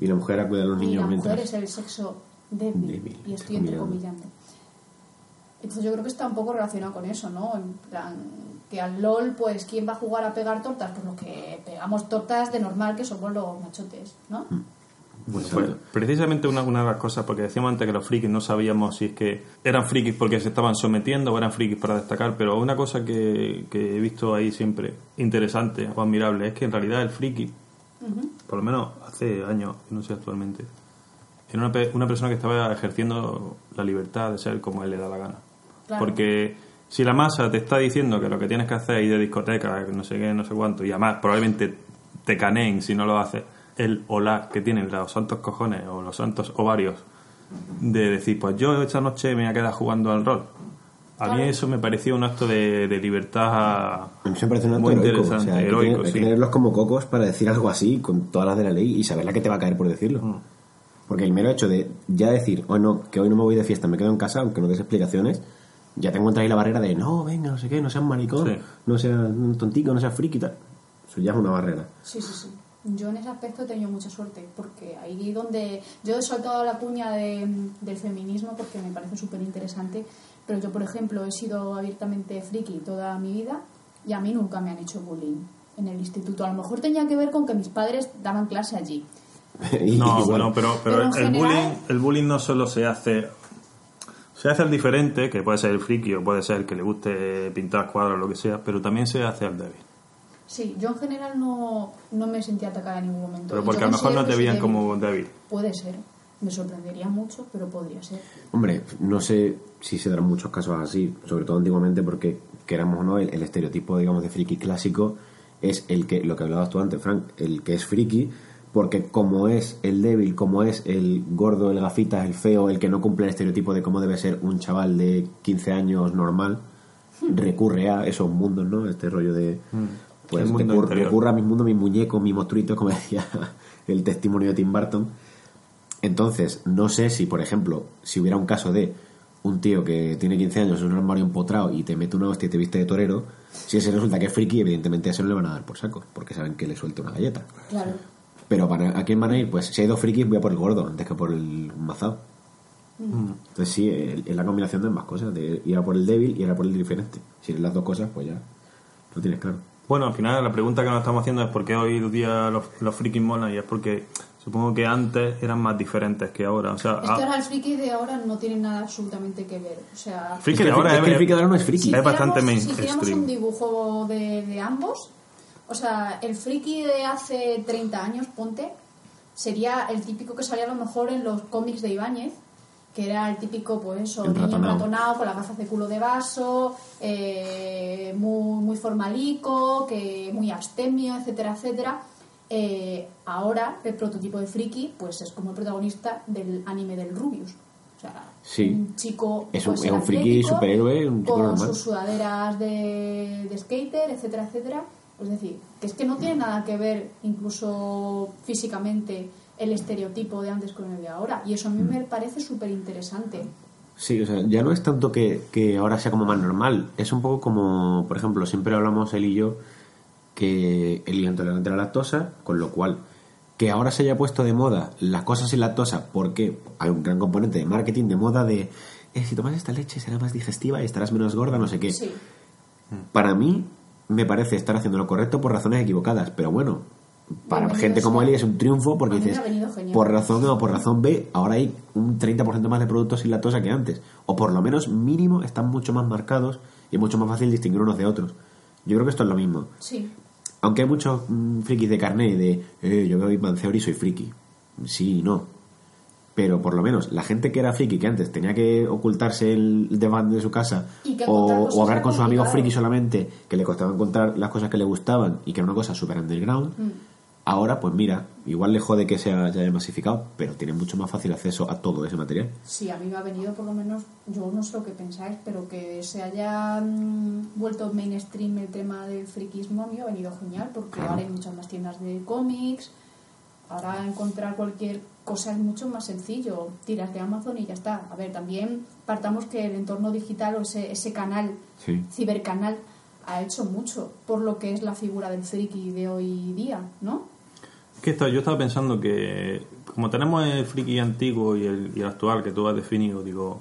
[0.00, 1.32] Y la mujer a cuidar a los Y niños la mientras.
[1.34, 2.16] mujer es el sexo
[2.50, 2.86] débil.
[2.88, 4.22] Débil, y estoy entrecomillando.
[5.66, 7.52] Entonces yo creo que está un poco relacionado con eso, ¿no?
[7.56, 8.14] En plan,
[8.70, 10.90] que al LOL, pues, ¿quién va a jugar a pegar tortas?
[10.92, 14.46] Pues los que pegamos tortas de normal, que somos los machotes, ¿no?
[14.50, 14.60] Mm.
[15.28, 18.40] Bueno, pues, precisamente una, una de las cosas, porque decíamos antes que los frikis no
[18.40, 22.36] sabíamos si es que eran frikis porque se estaban sometiendo o eran frikis para destacar,
[22.36, 26.70] pero una cosa que, que he visto ahí siempre interesante o admirable es que en
[26.72, 27.50] realidad el friki,
[28.46, 30.64] por lo menos hace años, no sé actualmente,
[31.50, 34.96] era una, pe- una persona que estaba ejerciendo la libertad de ser como él le
[34.96, 35.34] da la gana.
[35.86, 36.04] Claro.
[36.04, 36.56] Porque
[36.88, 39.18] si la masa te está diciendo que lo que tienes que hacer es ir de
[39.18, 41.74] discoteca, no sé qué, no sé cuánto, y además probablemente
[42.24, 43.42] te caneen si no lo haces,
[43.76, 46.94] el o la que tienen los santos cojones o los santos ovarios
[47.80, 50.44] de decir, pues yo esta noche me voy a quedar jugando al rol.
[51.18, 53.46] A mí eso me parecía un acto de, de libertad
[54.02, 55.08] A mí me parece un acto muy heroico.
[55.22, 56.24] interesante, o sea, hay que heroico, tener- hay que sí.
[56.24, 59.24] tenerlos como cocos para decir algo así, con todas las de la ley, y saber
[59.24, 60.20] la que te va a caer por decirlo.
[60.20, 60.36] Mm.
[61.08, 63.64] Porque el mero hecho de ya decir, o no, que hoy no me voy de
[63.64, 65.40] fiesta, me quedo en casa, aunque no des explicaciones,
[65.96, 68.46] ya te encuentras ahí la barrera de, no, venga, no sé qué, no seas maricón,
[68.48, 68.56] Sí.
[68.86, 70.54] no seas un tontico, no seas friki y tal.
[71.08, 71.88] Eso ya es una barrera.
[72.02, 72.48] Sí, sí, sí.
[72.84, 76.78] Yo en ese aspecto he tenido mucha suerte, porque ahí donde yo he soltado la
[76.78, 77.48] cuña de-
[77.80, 80.06] del feminismo porque me parece súper interesante,
[80.46, 83.60] pero yo, por ejemplo, he sido abiertamente friki toda mi vida
[84.06, 85.36] y a mí nunca me han hecho bullying
[85.78, 86.44] en el instituto.
[86.44, 89.04] A lo mejor tenía que ver con que mis padres daban clase allí.
[89.98, 93.26] No, bueno, pero, pero, el, general- bullying, el bullying no solo se hace.
[94.36, 96.82] Se hace al diferente, que puede ser el friki o puede ser el que le
[96.82, 99.72] guste pintar cuadros o lo que sea, pero también se hace al débil.
[100.46, 103.48] Sí, yo en general no, no me sentí atacada en ningún momento.
[103.48, 104.60] Pero porque yo a lo mejor no te veían débil.
[104.60, 105.26] como débil.
[105.48, 105.94] Puede ser.
[106.42, 108.20] Me sorprendería mucho, pero podría ser.
[108.52, 113.02] Hombre, no sé si se darán muchos casos así, sobre todo antiguamente, porque queramos o
[113.02, 115.16] no, el, el estereotipo, digamos, de friki clásico
[115.62, 118.30] es el que, lo que hablabas tú antes, Frank, el que es friki,
[118.76, 122.90] porque como es el débil, como es el gordo, el gafitas, el feo, el que
[122.90, 126.58] no cumple el estereotipo de cómo debe ser un chaval de 15 años normal,
[127.34, 128.86] recurre a esos mundos, ¿no?
[128.86, 129.58] Este rollo de.
[130.28, 130.88] Pues recur- interior.
[130.90, 133.24] recurre a mis mundos, mis muñecos, mis monstruitos, como decía
[133.88, 135.08] el testimonio de Tim Burton.
[136.02, 138.92] Entonces, no sé si, por ejemplo, si hubiera un caso de
[139.42, 142.46] un tío que tiene 15 años en un armario empotrado y te mete una hostia
[142.46, 145.30] y te viste de torero, si ese resulta que es friki, evidentemente a ese no
[145.30, 147.42] le van a dar por saco, porque saben que le suelta una galleta.
[147.70, 147.92] Claro.
[148.48, 149.50] Pero ¿para, ¿a quién van a ir?
[149.50, 152.18] Pues si hay dos frikis, voy a por el gordo antes que por el mazado.
[152.98, 156.44] Entonces sí, es la combinación de ambas cosas, de ir a por el débil y
[156.44, 157.18] ir a por el diferente.
[157.42, 158.40] Si eres las dos cosas, pues ya
[159.14, 159.58] lo tienes claro.
[159.88, 162.64] Bueno, al final la pregunta que nos estamos haciendo es por qué hoy día los,
[162.80, 164.06] los frikis molan y es porque
[164.42, 166.72] supongo que antes eran más diferentes que ahora.
[166.72, 169.58] O sea, Es que ah, ahora el friki de ahora no tiene nada absolutamente que
[169.58, 169.78] ver.
[169.92, 171.54] O sea, friki Es que de el ahora es que el friki de ahora no
[171.54, 171.94] es friki.
[171.94, 173.18] es bastante hiciéramos- Si hiciéramos mainstream.
[173.20, 175.10] un dibujo de, de ambos,
[175.68, 178.72] o sea, el friki de hace 30 años, ponte,
[179.34, 182.32] sería el típico que salía a lo mejor en los cómics de Ibáñez,
[182.94, 185.98] que era el típico, pues eso, El niño ratonado con las gafas de culo de
[185.98, 192.00] vaso, eh, muy, muy formalico, que muy abstemio, etcétera, etcétera.
[192.48, 197.50] Eh, ahora el prototipo de friki pues es como el protagonista del anime del Rubius.
[197.50, 198.70] O sea, Sí.
[198.70, 201.68] un chico Es un- pues, es un friki superhéroe, un chico con normal.
[201.68, 204.84] sus sudaderas de, de skater, etcétera, etcétera.
[205.20, 210.50] Es decir, que es que no tiene nada que ver incluso físicamente el estereotipo de
[210.50, 211.42] antes con el de ahora.
[211.46, 211.88] Y eso a mí Mm.
[211.88, 213.42] me parece súper interesante.
[213.96, 217.12] Sí, o sea, ya no es tanto que, que ahora sea como más normal, es
[217.12, 219.56] un poco como, por ejemplo, siempre hablamos él y yo
[220.34, 222.98] que es intolerante a la lactosa, con lo cual
[223.56, 227.18] que ahora se haya puesto de moda las cosas sin lactosa porque hay un gran
[227.18, 228.68] componente de marketing de moda de
[229.14, 231.90] eh, si tomas esta leche será más digestiva y estarás menos gorda, no sé qué.
[231.90, 232.10] Sí.
[233.12, 233.64] Para mí
[234.08, 236.82] me parece estar haciendo lo correcto por razones equivocadas, pero bueno,
[237.48, 239.40] para Bienvenido gente como él es un triunfo porque dices,
[239.92, 243.32] por razón A o por razón B, ahora hay un 30% más de productos sin
[243.32, 247.18] lactosa que antes, o por lo menos mínimo están mucho más marcados y es mucho
[247.18, 248.32] más fácil distinguir unos de otros.
[248.84, 249.66] Yo creo que esto es lo mismo.
[249.80, 250.08] Sí.
[250.60, 253.80] Aunque hay muchos mm, frikis de carné de eh, yo veo Big Bang Theory y
[253.80, 254.32] soy friki.
[254.84, 255.55] Sí y no.
[256.36, 259.88] Pero por lo menos la gente que era friki, que antes tenía que ocultarse el
[259.90, 260.86] diván de su casa
[261.26, 264.84] o, hablar con sus amigos friki solamente, que le costaba encontrar las cosas que le
[264.84, 266.90] gustaban y que era una cosa super underground, Mm.
[267.46, 271.32] ahora pues mira, igual le jode que ya haya masificado, pero tiene mucho más fácil
[271.32, 272.50] acceso a todo ese material.
[272.64, 275.38] Sí, a mí me ha venido por lo menos, yo no sé lo que pensáis,
[275.42, 280.06] pero que se haya mm, vuelto mainstream el tema del friquismo a mí me ha
[280.06, 282.90] venido genial, porque ahora hay muchas más tiendas de cómics,
[283.68, 288.06] ahora encontrar cualquier cosa es mucho más sencillo, tiras de Amazon y ya está.
[288.10, 291.52] A ver, también partamos que el entorno digital o ese, ese canal,
[291.84, 292.04] Sí.
[292.12, 292.76] cibercanal,
[293.26, 297.24] ha hecho mucho por lo que es la figura del friki de hoy día, ¿no?
[297.96, 302.00] Es que esto- yo estaba pensando que, como tenemos el friki antiguo y el, y
[302.02, 303.60] el actual que tú has definido, digo,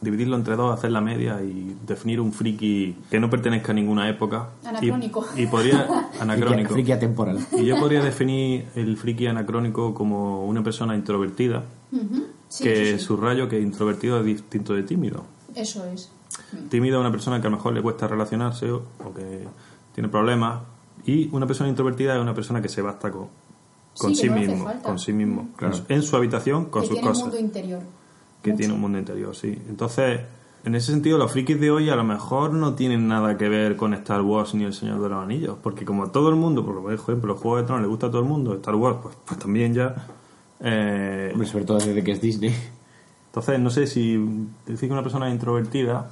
[0.00, 4.08] dividirlo entre dos, hacer la media y definir un friki que no pertenezca a ninguna
[4.08, 4.50] época.
[4.62, 5.24] Y- Anacrónico.
[5.36, 5.86] Y, podría.
[6.20, 6.74] Anacrónico.
[6.74, 7.38] friki atemporal.
[7.52, 11.64] Y yo podría definir el friki anacrónico como una persona introvertida.
[12.48, 13.04] Sí, que sí.
[13.04, 15.24] subrayo que introvertido es distinto de tímido.
[15.54, 16.10] Eso es.
[16.68, 19.46] Tímido es una persona que a lo mejor le cuesta relacionarse o, o que
[19.94, 20.60] tiene problemas.
[21.06, 23.28] Y una persona introvertida es una persona que se basta con,
[23.96, 24.70] con Sí, no mismo.
[24.82, 25.48] Con sí mismo.
[25.56, 25.76] Claro.
[25.88, 27.22] En su habitación, con que sus tiene cosas.
[27.24, 27.80] un mundo interior.
[28.42, 28.58] Que Mucho.
[28.58, 29.60] tiene un mundo interior, sí.
[29.68, 30.20] Entonces,
[30.64, 33.76] en ese sentido, los frikis de hoy a lo mejor no tienen nada que ver
[33.76, 36.64] con Star Wars ni El Señor de los Anillos, porque como a todo el mundo,
[36.64, 39.16] por ejemplo, los Juegos de Tronos le gusta a todo el mundo, Star Wars, pues,
[39.24, 39.94] pues también ya...
[40.60, 42.54] eh, Hombre, sobre todo desde que es Disney.
[43.26, 44.16] entonces, no sé si
[44.66, 46.10] decir que una persona es introvertida,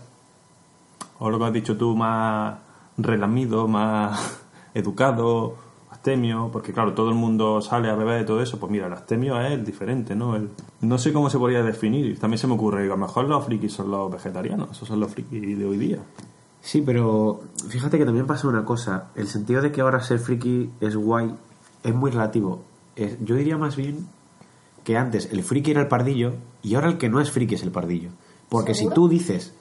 [1.19, 2.57] o lo que has dicho tú, más
[2.97, 4.41] relamido, más
[4.75, 5.57] educado,
[5.95, 8.93] astemio, porque claro, todo el mundo sale a beber de todo eso, pues mira, el
[8.93, 10.37] astemio es el diferente, ¿no?
[10.37, 10.51] El-
[10.83, 13.45] no sé cómo se podría definir, también se me ocurre que a lo mejor los
[13.45, 15.99] frikis son los vegetarianos, esos son los frikis de hoy día.
[16.61, 19.09] Sí, pero fíjate que también pasa una cosa.
[19.15, 21.35] El sentido de que ahora ser friki es guay
[21.83, 22.63] es muy relativo.
[22.97, 24.07] Es- yo diría más bien
[24.83, 27.63] que antes el friki era el pardillo y ahora el que no es friki es
[27.63, 28.11] el pardillo.
[28.49, 29.55] Porque si tú dices,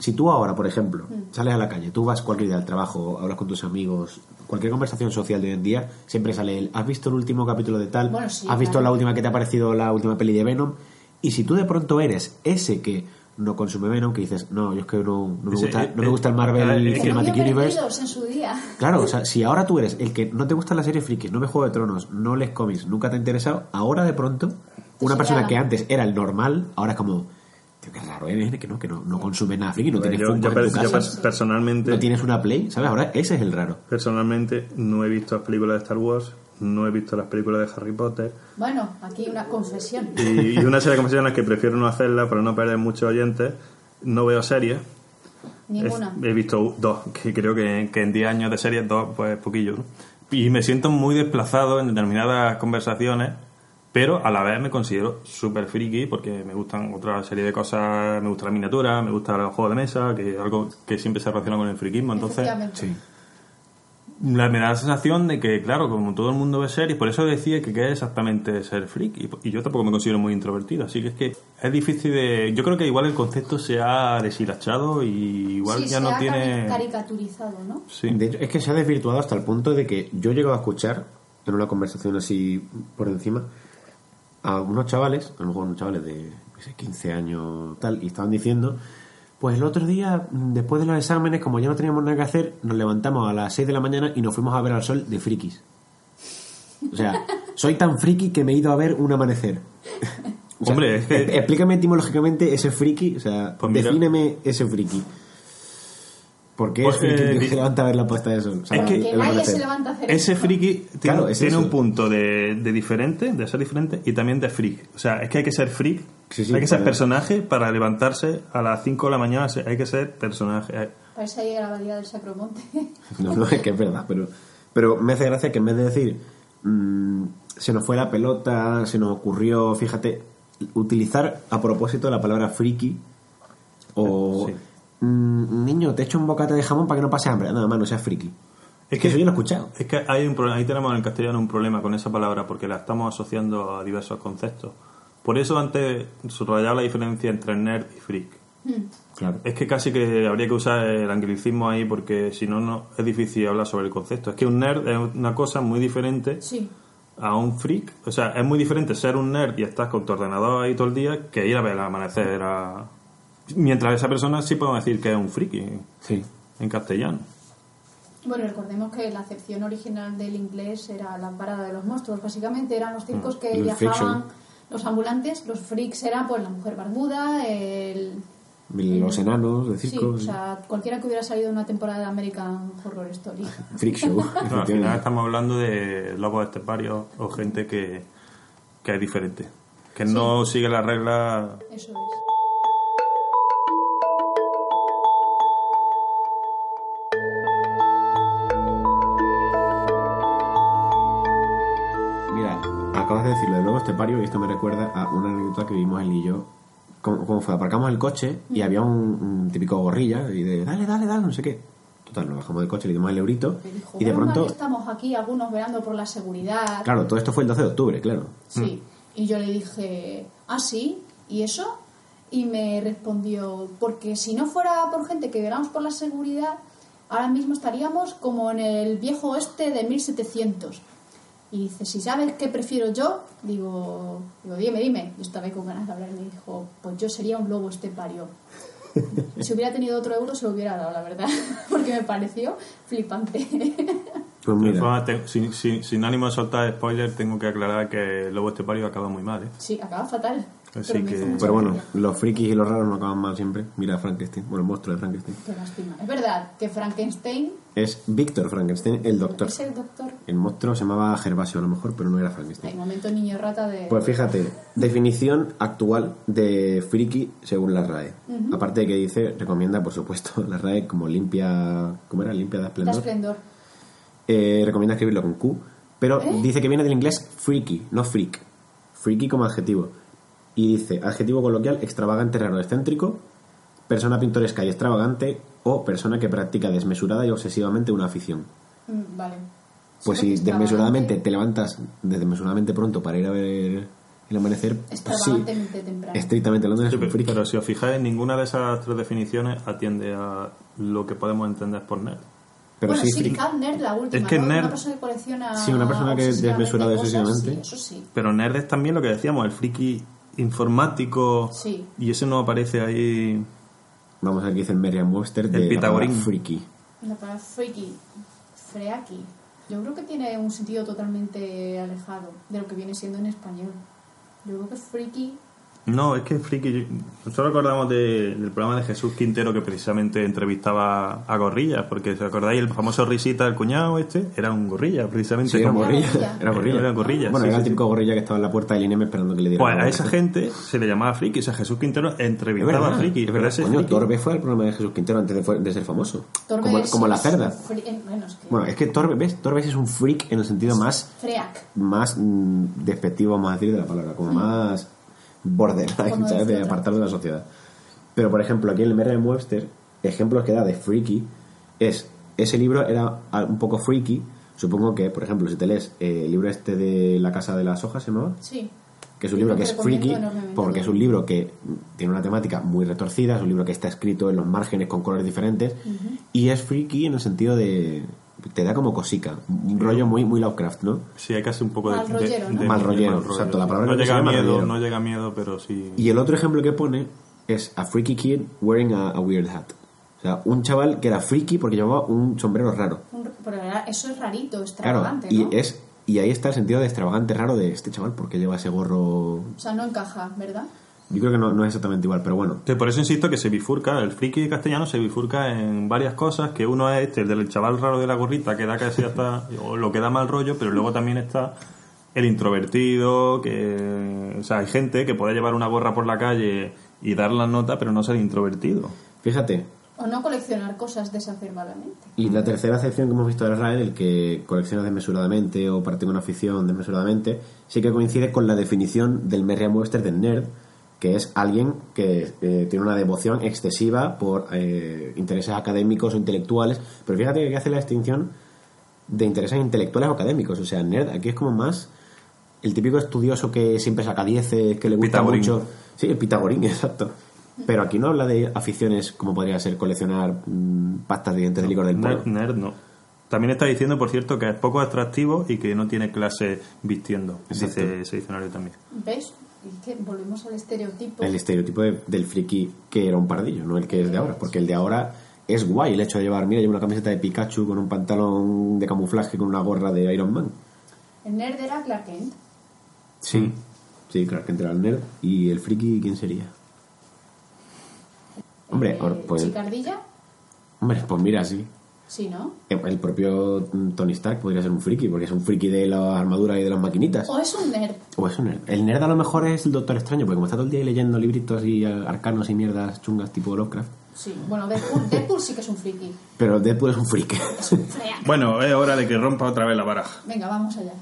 [0.00, 3.18] si tú ahora, por ejemplo, sales a la calle, tú vas cualquier día al trabajo,
[3.20, 6.86] hablas con tus amigos, cualquier conversación social de hoy en día, siempre sale el, ¿has
[6.86, 8.08] visto el último capítulo de tal?
[8.08, 8.84] Bueno, sí, ¿Has visto claro.
[8.84, 10.72] la última que te ha parecido la última peli de Venom?
[11.22, 13.04] Y si tú de pronto eres ese que
[13.36, 15.92] no consume Venom, que dices, no, yo es que no, no me, Ese, gusta, eh,
[15.94, 17.78] no me gusta el eh, Marvel eh, Cinematic Universe.
[18.00, 18.58] En su día.
[18.78, 21.30] Claro, o sea, si ahora tú eres el que no te gusta la serie frikis,
[21.30, 24.52] no ves Juego de Tronos, no lees cómics, nunca te ha interesado, ahora de pronto,
[25.00, 27.26] una persona que antes era el normal, ahora es como,
[27.92, 28.58] tío, qué raro, ¿eh?
[28.58, 30.76] que no, que no, no consume nada friki, no tienes yo, Funko yo en tu
[30.82, 32.88] yo casa, per- personalmente, no tienes una Play, ¿sabes?
[32.90, 33.76] Ahora ese es el raro.
[33.88, 37.74] personalmente no he visto las películas de Star Wars, no he visto las películas de
[37.80, 40.08] Harry Potter, Bueno, aquí una confesión.
[40.16, 43.54] y, y una serie de conversaciones que prefiero no hacerla para no perder muchos oyentes.
[44.02, 44.78] No veo series.
[45.68, 46.14] Ninguna.
[46.22, 49.36] He, he visto dos, que creo que, que en 10 años de series, dos, pues
[49.38, 49.76] poquillo.
[49.76, 49.84] ¿no?
[50.30, 53.30] Y me siento muy desplazado en determinadas conversaciones
[53.92, 58.22] Pero a la vez me considero súper friki porque me gustan otra serie de cosas,
[58.22, 61.20] me gusta la miniatura, me gusta los juegos de mesa, que es algo que siempre
[61.20, 62.12] se relaciona con el friquismo.
[62.12, 62.48] Entonces.
[62.74, 62.94] Sí.
[64.22, 67.08] la, me da la sensación de que, claro, como todo el mundo ve series, por
[67.08, 69.16] eso decía que qué es exactamente ser freak.
[69.16, 70.84] Y, y yo tampoco me considero muy introvertido.
[70.84, 72.52] Así que es que es difícil de.
[72.54, 76.10] Yo creo que igual el concepto se ha deshilachado y igual sí, ya se no
[76.10, 76.66] ha tiene.
[76.66, 77.82] cari- caricaturizado, ¿no?
[77.88, 78.08] Sí.
[78.10, 80.56] De hecho, es que se ha desvirtuado hasta el punto de que yo llego a
[80.56, 81.06] escuchar
[81.44, 82.62] en una conversación así
[82.96, 83.42] por encima
[84.42, 88.06] a unos chavales, a lo mejor unos chavales de qué sé, 15 años tal, y
[88.08, 88.76] estaban diciendo,
[89.38, 92.54] pues el otro día, después de los exámenes, como ya no teníamos nada que hacer,
[92.62, 95.06] nos levantamos a las 6 de la mañana y nos fuimos a ver al sol
[95.08, 95.62] de frikis.
[96.92, 97.24] O sea,
[97.54, 99.60] soy tan friki que me he ido a ver un amanecer.
[100.62, 104.66] O sea, Hombre, es que- Explícame etimológicamente ese friki, o sea, Pues mira- defíneme ese
[104.66, 105.02] friki.
[106.60, 108.60] ¿Por qué Pues, es friki eh, que se levanta a ver la puesta de sol?
[108.62, 109.54] O sea, Es que- el Que nadie amanecer.
[109.54, 111.58] se levanta a hacer Ese friki tiene, Claro, es tiene eso.
[111.64, 114.88] un punto de, de diferente, de ser diferente, y también de freak.
[114.94, 117.40] O sea, es que hay que ser freak, Sí, sí, hay que ser para- personaje
[117.40, 120.76] para levantarse a las 5 de la mañana, hay que ser personaje.
[120.76, 122.60] Hay- Parece ahí a la abadía del Sacromonte.
[123.18, 124.28] No, no, es que es verdad, pero,
[124.74, 126.20] pero me hace gracia que en vez de decir
[126.62, 127.24] mm,
[127.56, 130.20] se nos fue la pelota, se nos ocurrió, fíjate,
[130.74, 132.98] utilizar a propósito la palabra friki
[133.94, 134.54] o Sí.
[135.00, 137.52] Mm, niño, te echo un bocata de jamón para que no pase hambre.
[137.52, 138.30] Nada más, no seas friki.
[138.90, 139.68] Es que eso yo lo he escuchado.
[139.78, 142.46] Es que hay un problema, ahí tenemos en el castellano un problema con esa palabra
[142.46, 144.72] porque la estamos asociando a diversos conceptos.
[145.22, 148.40] Por eso antes subrayaba la diferencia entre nerd y freak.
[149.16, 149.38] Claro.
[149.44, 153.04] Es que casi que habría que usar el anglicismo ahí porque si no, no es
[153.04, 154.30] difícil hablar sobre el concepto.
[154.30, 156.68] Es que un nerd es una cosa muy diferente Sí.
[157.18, 157.92] a un freak.
[158.06, 160.88] O sea, es muy diferente ser un nerd y estás con tu ordenador ahí todo
[160.88, 162.86] el día que ir a ver el amanecer a...
[163.56, 165.64] Mientras esa persona sí podemos decir que es un friki
[166.00, 166.22] Sí.
[166.58, 167.18] en castellano.
[168.26, 172.22] Bueno, recordemos que la acepción original del inglés era la parada de los monstruos.
[172.22, 174.24] Básicamente eran los circos que el viajaban, fiction.
[174.70, 178.22] los ambulantes, los freaks eran pues la mujer barbuda, el...
[178.72, 180.10] Los enanos de Sí, circo.
[180.10, 183.44] o sea, cualquiera que hubiera salido de una temporada de American Horror Story.
[183.76, 184.22] Freak show.
[184.48, 188.02] No, al final estamos hablando de lobos esteparios o gente que,
[188.84, 189.48] que es diferente.
[189.94, 192.29] Que no sigue las reglas Eso es.
[202.94, 206.00] Acabas de decirlo de nuevo estepario y esto me recuerda a una anécdota que vimos
[206.02, 206.44] él y yo.
[207.02, 211.06] Como, fue, aparcamos el coche y había un, un típico gorrilla y de dale, dale,
[211.06, 211.60] dale, no sé qué.
[212.04, 214.52] Total, nos bajamos del coche, le dimos el eurito dijo, y de "Menos mal pronto,
[214.52, 216.82] estamos aquí algunos velando por la seguridad.
[216.82, 218.26] claro, todo esto fue el 12 de octubre, claro.
[218.48, 218.82] Sí.
[219.14, 221.02] Y yo le dije, ¿ah, sí?
[221.28, 221.78] ¿Y eso?
[222.30, 226.58] Y me respondió, porque si no fuera por gente que velamos por la seguridad,
[227.08, 230.82] ahora mismo estaríamos como en el viejo oeste de 1700.
[231.52, 235.12] Y dice, si sabes qué prefiero yo, digo, digo dime, dime.
[235.16, 237.68] Yo estaba ahí con ganas de hablar y me dijo, pues yo sería un lobo
[237.68, 238.28] estepario.
[239.40, 241.28] Si hubiera tenido otro euro se lo hubiera dado, la verdad,
[241.70, 243.38] porque me pareció flipante.
[244.44, 248.26] Pues mira, forma, te- sin, sin- sin ánimo de soltar spoiler, tengo que aclarar que
[248.26, 249.44] el Lobo Estepario acaba muy mal.
[249.44, 249.48] ¿eh?
[249.58, 250.44] Sí, acaba fatal.
[250.74, 251.04] Así pero
[251.38, 253.64] que- bueno, los frikis y los raros no acaban mal siempre.
[253.76, 255.36] Mira a Frankenstein, bueno, el monstruo de Frankenstein.
[255.44, 255.96] Qué lástima.
[256.00, 259.48] Es verdad que Frankenstein Es Víctor Frankenstein, el doctor.
[259.48, 260.12] es el doctor.
[260.28, 262.76] El monstruo se llamaba Gervasio a lo mejor, pero no era Frankenstein.
[262.76, 263.86] momento niño rata de...
[263.88, 268.12] Pues fíjate, definición actual de friki según la RAE.
[268.52, 272.32] Aparte de que dice, recomienda por supuesto la RAE como limpia, ¿cómo era?
[272.32, 272.94] Limpia de esplendor.
[272.96, 273.36] esplendor.
[274.28, 275.56] Eh, recomienda escribirlo con Q,
[275.98, 276.40] pero ¿Eh?
[276.42, 278.40] dice que viene del inglés freaky, no freak.
[278.94, 279.90] Freaky como adjetivo.
[280.60, 283.18] Y dice, adjetivo coloquial, extravagante, raro, excéntrico,
[283.88, 288.44] persona pintoresca y extravagante o persona que practica desmesurada y obsesivamente una afición.
[288.88, 289.34] Mm, vale.
[290.04, 293.86] Pues si desmesuradamente te levantas desmesuradamente pronto para ir a ver
[294.30, 296.18] el amanecer, pues sí, Extravagantemente temprano.
[296.18, 297.30] estrictamente hablando es Sí, pero, friki.
[297.32, 301.82] pero si os fijáis, ninguna de esas tres definiciones atiende a lo que podemos entender
[301.86, 302.18] por nerd.
[302.78, 304.46] Pero bueno, sí, nerd la última, Es que ¿no?
[304.46, 305.56] nerd- Una persona que colecciona...
[305.56, 307.54] Sí, una persona que obsesivamente desmesurada obsesivamente.
[307.54, 308.04] Sí, eso sí.
[308.14, 310.02] Pero nerd es también lo que decíamos, el friki
[310.40, 311.50] informático.
[311.52, 311.86] Sí.
[311.98, 313.44] Y ese no aparece ahí.
[314.20, 316.24] Vamos aquí dice Merriam Webster de El la palabra Pitagorín.
[316.24, 316.62] friki.
[317.02, 317.94] La palabra freaky,
[318.54, 319.24] freaky,
[319.70, 323.72] yo creo que tiene un sentido totalmente alejado de lo que viene siendo en español.
[324.44, 325.38] Yo creo que freaky
[325.86, 326.86] No, es que friki.
[327.24, 332.20] Nosotros recordamos de- del programa de Jesús Quintero que precisamente entrevistaba a gorrillas, porque ¿os
[332.22, 332.60] acordáis?
[332.60, 335.50] El famoso risita del cuñado este era un gorrilla, precisamente.
[335.52, 336.36] Sí, era como- gorrilla.
[336.40, 336.78] Era gorrilla.
[336.80, 338.84] Era gorrilla, Bueno, sí, era el sí, típico gorrilla que estaba en la puerta del
[338.84, 341.54] INEM esperando que le dieran Pues a esa gente se le llamaba friki, o sea,
[341.54, 343.24] Jesús Quintero Es entrevistaba verdad, a friki.
[343.24, 343.48] es verdad.
[343.48, 346.26] ese Coño, friki- Torbe fue el programa de Jesús Quintero antes de, ser famoso.
[346.46, 347.50] Torbe como es- como la cerda.
[347.52, 349.40] fri- eh, bueno, es que- Bueno, es que Torbe, ¿ves?
[349.42, 351.64] Torbe es un freak en el sentido más, Freak.
[351.76, 354.12] más mm, despectivo, vamos a decir, de la palabra.
[354.14, 354.88] Como más
[355.44, 356.46] borderline, ¿sabes?
[356.46, 357.44] De otra apartarlo de la sociedad.
[358.14, 359.68] Pero, por ejemplo, aquí en el Merriam Webster,
[360.02, 361.24] ejemplos que da de freaky
[361.78, 362.08] es...
[362.36, 363.18] Ese libro era
[363.48, 364.22] un poco freaky.
[364.56, 367.64] Supongo que, por ejemplo, si te lees eh, el libro este de La Casa de
[367.64, 368.34] las Hojas, ¿se llamaba?
[368.40, 368.70] Sí.
[369.18, 370.16] que es un libro que es freaky
[370.54, 371.52] porque es un libro que
[371.96, 375.02] tiene una temática muy retorcida, es un libro que está escrito en los márgenes con
[375.02, 375.74] colores diferentes
[376.32, 378.06] y es freaky en el sentido de
[378.48, 381.00] te da como cosica, un rollo muy muy Lovecraft, ¿no?
[381.16, 381.96] Sí, hay casi un poco de.
[381.96, 382.60] Mal de- rollero, ¿no?
[382.60, 384.66] de- Mal rollero, mal exacto, la palabra No que llega a miedo, rollero.
[384.66, 385.92] no llega a miedo, pero sí.
[385.96, 387.06] Y el otro ejemplo que pone
[387.48, 389.72] es a freaky kid wearing a, a weird hat.
[390.18, 393.00] O sea, un chaval que era freaky porque llevaba un sombrero raro.
[393.12, 395.48] Un- Pero era- eso es rarito, Claro, extravagante, y ¿no?
[395.52, 398.68] es y ahí está el sentido de extravagante raro de este chaval porque lleva ese
[398.68, 398.98] gorro.
[399.34, 400.64] O sea, no encaja, ¿verdad?
[401.10, 402.58] Yo creo que no, no es exactamente igual, pero bueno.
[402.64, 406.50] Que por eso insisto que se bifurca, el friki castellano se bifurca en varias cosas,
[406.50, 409.48] que uno es este, el del chaval raro de la gorrita, que da casi hasta,
[409.60, 411.54] o lo que da mal rollo, pero luego también está
[412.14, 416.72] el introvertido, que, o sea, hay gente que puede llevar una gorra por la calle
[417.02, 418.88] y dar la nota, pero no ser introvertido.
[419.22, 421.98] Fíjate, O no coleccionar cosas desacervadamente.
[422.16, 426.10] Y la tercera acepción que hemos visto de RAE, el que colecciona desmesuradamente o practica
[426.10, 430.44] una afición desmesuradamente, sí que coincide con la definición del Merriam-Webster del nerd,
[431.00, 436.80] que es alguien que eh, tiene una devoción excesiva por eh, intereses académicos o intelectuales,
[437.06, 438.30] pero fíjate que aquí hace la distinción
[439.08, 441.88] de intereses intelectuales o académicos, o sea, nerd aquí es como más
[442.62, 445.40] el típico estudioso que siempre saca dieces, que le gusta Pitagorín.
[445.40, 445.62] mucho.
[445.96, 447.10] Sí, el pitagorín, exacto.
[447.66, 451.68] Pero aquí no habla de aficiones como podría ser coleccionar mm, pastas de dientes de
[451.68, 452.16] licor del polo.
[452.16, 452.74] Nerd, nerd no.
[453.28, 457.40] También está diciendo, por cierto, que es poco atractivo y que no tiene clase vistiendo,
[457.48, 457.80] Exacto.
[457.80, 458.76] dice ese diccionario también.
[459.04, 459.32] ¿Ves?
[459.66, 461.22] Es que volvemos al estereotipo.
[461.22, 464.38] El estereotipo de- del friki que era un pardillo, no el que es de ahora.
[464.38, 465.14] Porque el de ahora
[465.46, 468.78] es guay el hecho de llevar, mira, lleva una camiseta de Pikachu con un pantalón
[468.78, 470.50] de camuflaje con una gorra de Iron Man.
[471.24, 472.32] El nerd era Clark Kent.
[473.20, 473.52] Sí.
[474.08, 475.00] Sí, claro, que entra el nerd.
[475.22, 476.44] ¿Y el friki quién sería?
[478.70, 480.00] Hombre, Eh, pues, Chicardilla,
[480.80, 481.66] hombre, pues mira, sí.
[482.10, 482.52] Sí, ¿no?
[482.68, 486.58] El propio Tony Stark podría ser un friki, porque es un friki de las armaduras
[486.58, 487.28] y de las maquinitas.
[487.30, 487.94] O es un nerd.
[488.16, 488.58] O es un nerd.
[488.66, 490.80] El nerd a lo mejor es el Doctor Extraño, porque como está todo el día
[490.80, 493.88] ahí leyendo libritos y eh, arcanos y mierdas chungas tipo Lovecraft.
[494.14, 494.34] Sí.
[494.48, 496.12] Bueno, Deadpool, Deadpool sí que es un friki.
[496.36, 497.36] Pero Deadpool es un friki.
[497.58, 498.16] Es un freak.
[498.26, 500.20] Bueno, es hora de que rompa otra vez la baraja.
[500.26, 500.92] Venga, vamos allá.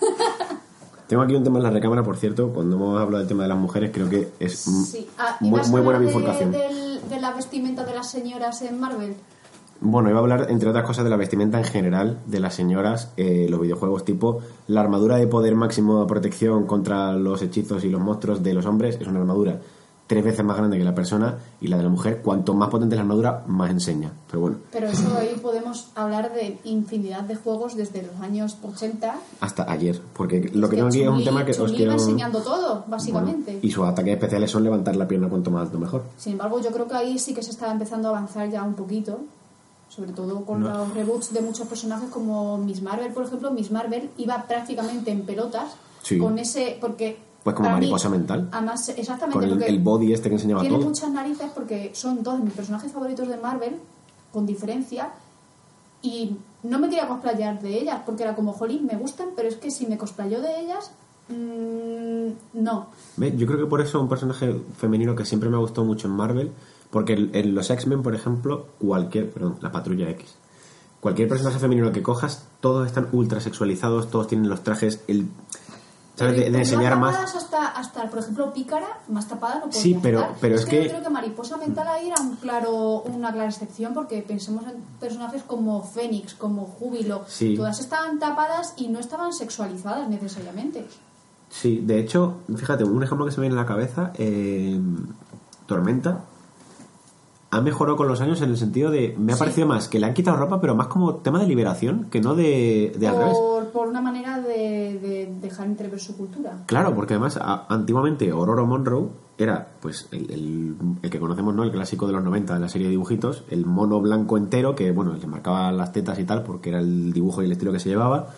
[1.06, 3.48] Tengo aquí un tema en la recámara, por cierto, cuando hemos hablado del tema de
[3.50, 5.06] las mujeres, creo que es Sí.
[5.18, 6.50] Ah, muy, ¿ibas a muy buena hablar de- bifurcación.
[6.50, 9.14] del- de la vestimenta de las señoras en Marvel?
[9.80, 13.12] Bueno, iba a hablar, entre otras cosas, de la vestimenta en general de las señoras,
[13.16, 17.90] eh, los videojuegos tipo la armadura de poder máximo de protección contra los hechizos y
[17.90, 19.60] los monstruos de los hombres es una armadura
[20.06, 22.94] tres veces más grande que la persona y la de la mujer, cuanto más potente
[22.94, 24.12] es la armadura, más enseña.
[24.28, 29.16] Pero bueno, Pero eso ahí podemos hablar de infinidad de juegos desde los años 80.
[29.40, 31.92] hasta ayer, porque lo que tengo aquí es un tema que os quiero...
[31.92, 33.52] enseñando todo, básicamente.
[33.52, 36.04] Bueno, y sus ataques especiales son levantar la pierna cuanto más alto mejor.
[36.16, 38.74] Sin embargo, yo creo que ahí sí que se está empezando a avanzar ya un
[38.74, 39.20] poquito.
[39.88, 40.68] Sobre todo con No.
[40.70, 43.50] los reboots de muchos personajes como Miss Marvel, por ejemplo.
[43.50, 46.18] Miss Marvel iba prácticamente en pelotas Sí.
[46.18, 46.76] con ese...
[46.80, 48.48] porque Pues como mí- mariposa mental.
[48.52, 49.48] Además, exactamente.
[49.48, 50.86] Con el, body este que enseñaba tiene todo.
[50.88, 53.76] muchas narices porque son dos de mis personajes favoritos de Marvel,
[54.32, 55.10] con diferencia.
[56.02, 59.56] Y no me quería cosplayar de ellas porque era como, jolín, me gustan, pero es
[59.56, 60.90] que si me cosplayo de ellas,
[61.28, 62.86] mm, no.
[63.16, 66.14] Yo creo que por eso un personaje femenino que siempre me ha gustado mucho en
[66.14, 66.52] Marvel,
[66.96, 70.34] porque en, en los X-Men, por ejemplo, cualquier, perdón, la Patrulla X,
[70.98, 75.28] cualquier personaje femenino que cojas, todos están ultra sexualizados, todos tienen los trajes, el,
[76.14, 76.36] ¿sabes?
[76.36, 77.34] De, enseñar más.
[77.36, 80.36] Hasta, hasta, por ejemplo, Pícara, más tapada no podía Sí, pero- estar.
[80.40, 83.50] pero es que, que- yo creo que Mariposa Mental ahí era un claro, una clara
[83.50, 87.24] excepción porque pensemos en personajes como Fénix, como Júbilo.
[87.26, 87.56] Sí.
[87.58, 90.86] Todas estaban tapadas y no estaban sexualizadas necesariamente.
[91.50, 94.80] Sí, de hecho, fíjate, un ejemplo que se me viene a la cabeza, eh,
[95.66, 96.24] Tormenta,
[97.56, 99.40] ha mejorado con los años en el sentido de, me ha Sí.
[99.40, 102.34] parecido más que le han quitado ropa, pero más como tema de liberación, que no
[102.34, 103.36] de, de al revés.
[103.36, 106.58] por, por una manera de, de dejar entrever su cultura.
[106.66, 111.62] Claro, porque además a- antiguamente Aurora Monroe era pues el, el- el que conocemos, ¿no?
[111.62, 114.92] El clásico de los 90 de la serie de dibujitos, el mono blanco entero que,
[114.92, 117.80] bueno, le marcaba las tetas y tal porque era el dibujo y el estilo que
[117.80, 118.28] se llevaba,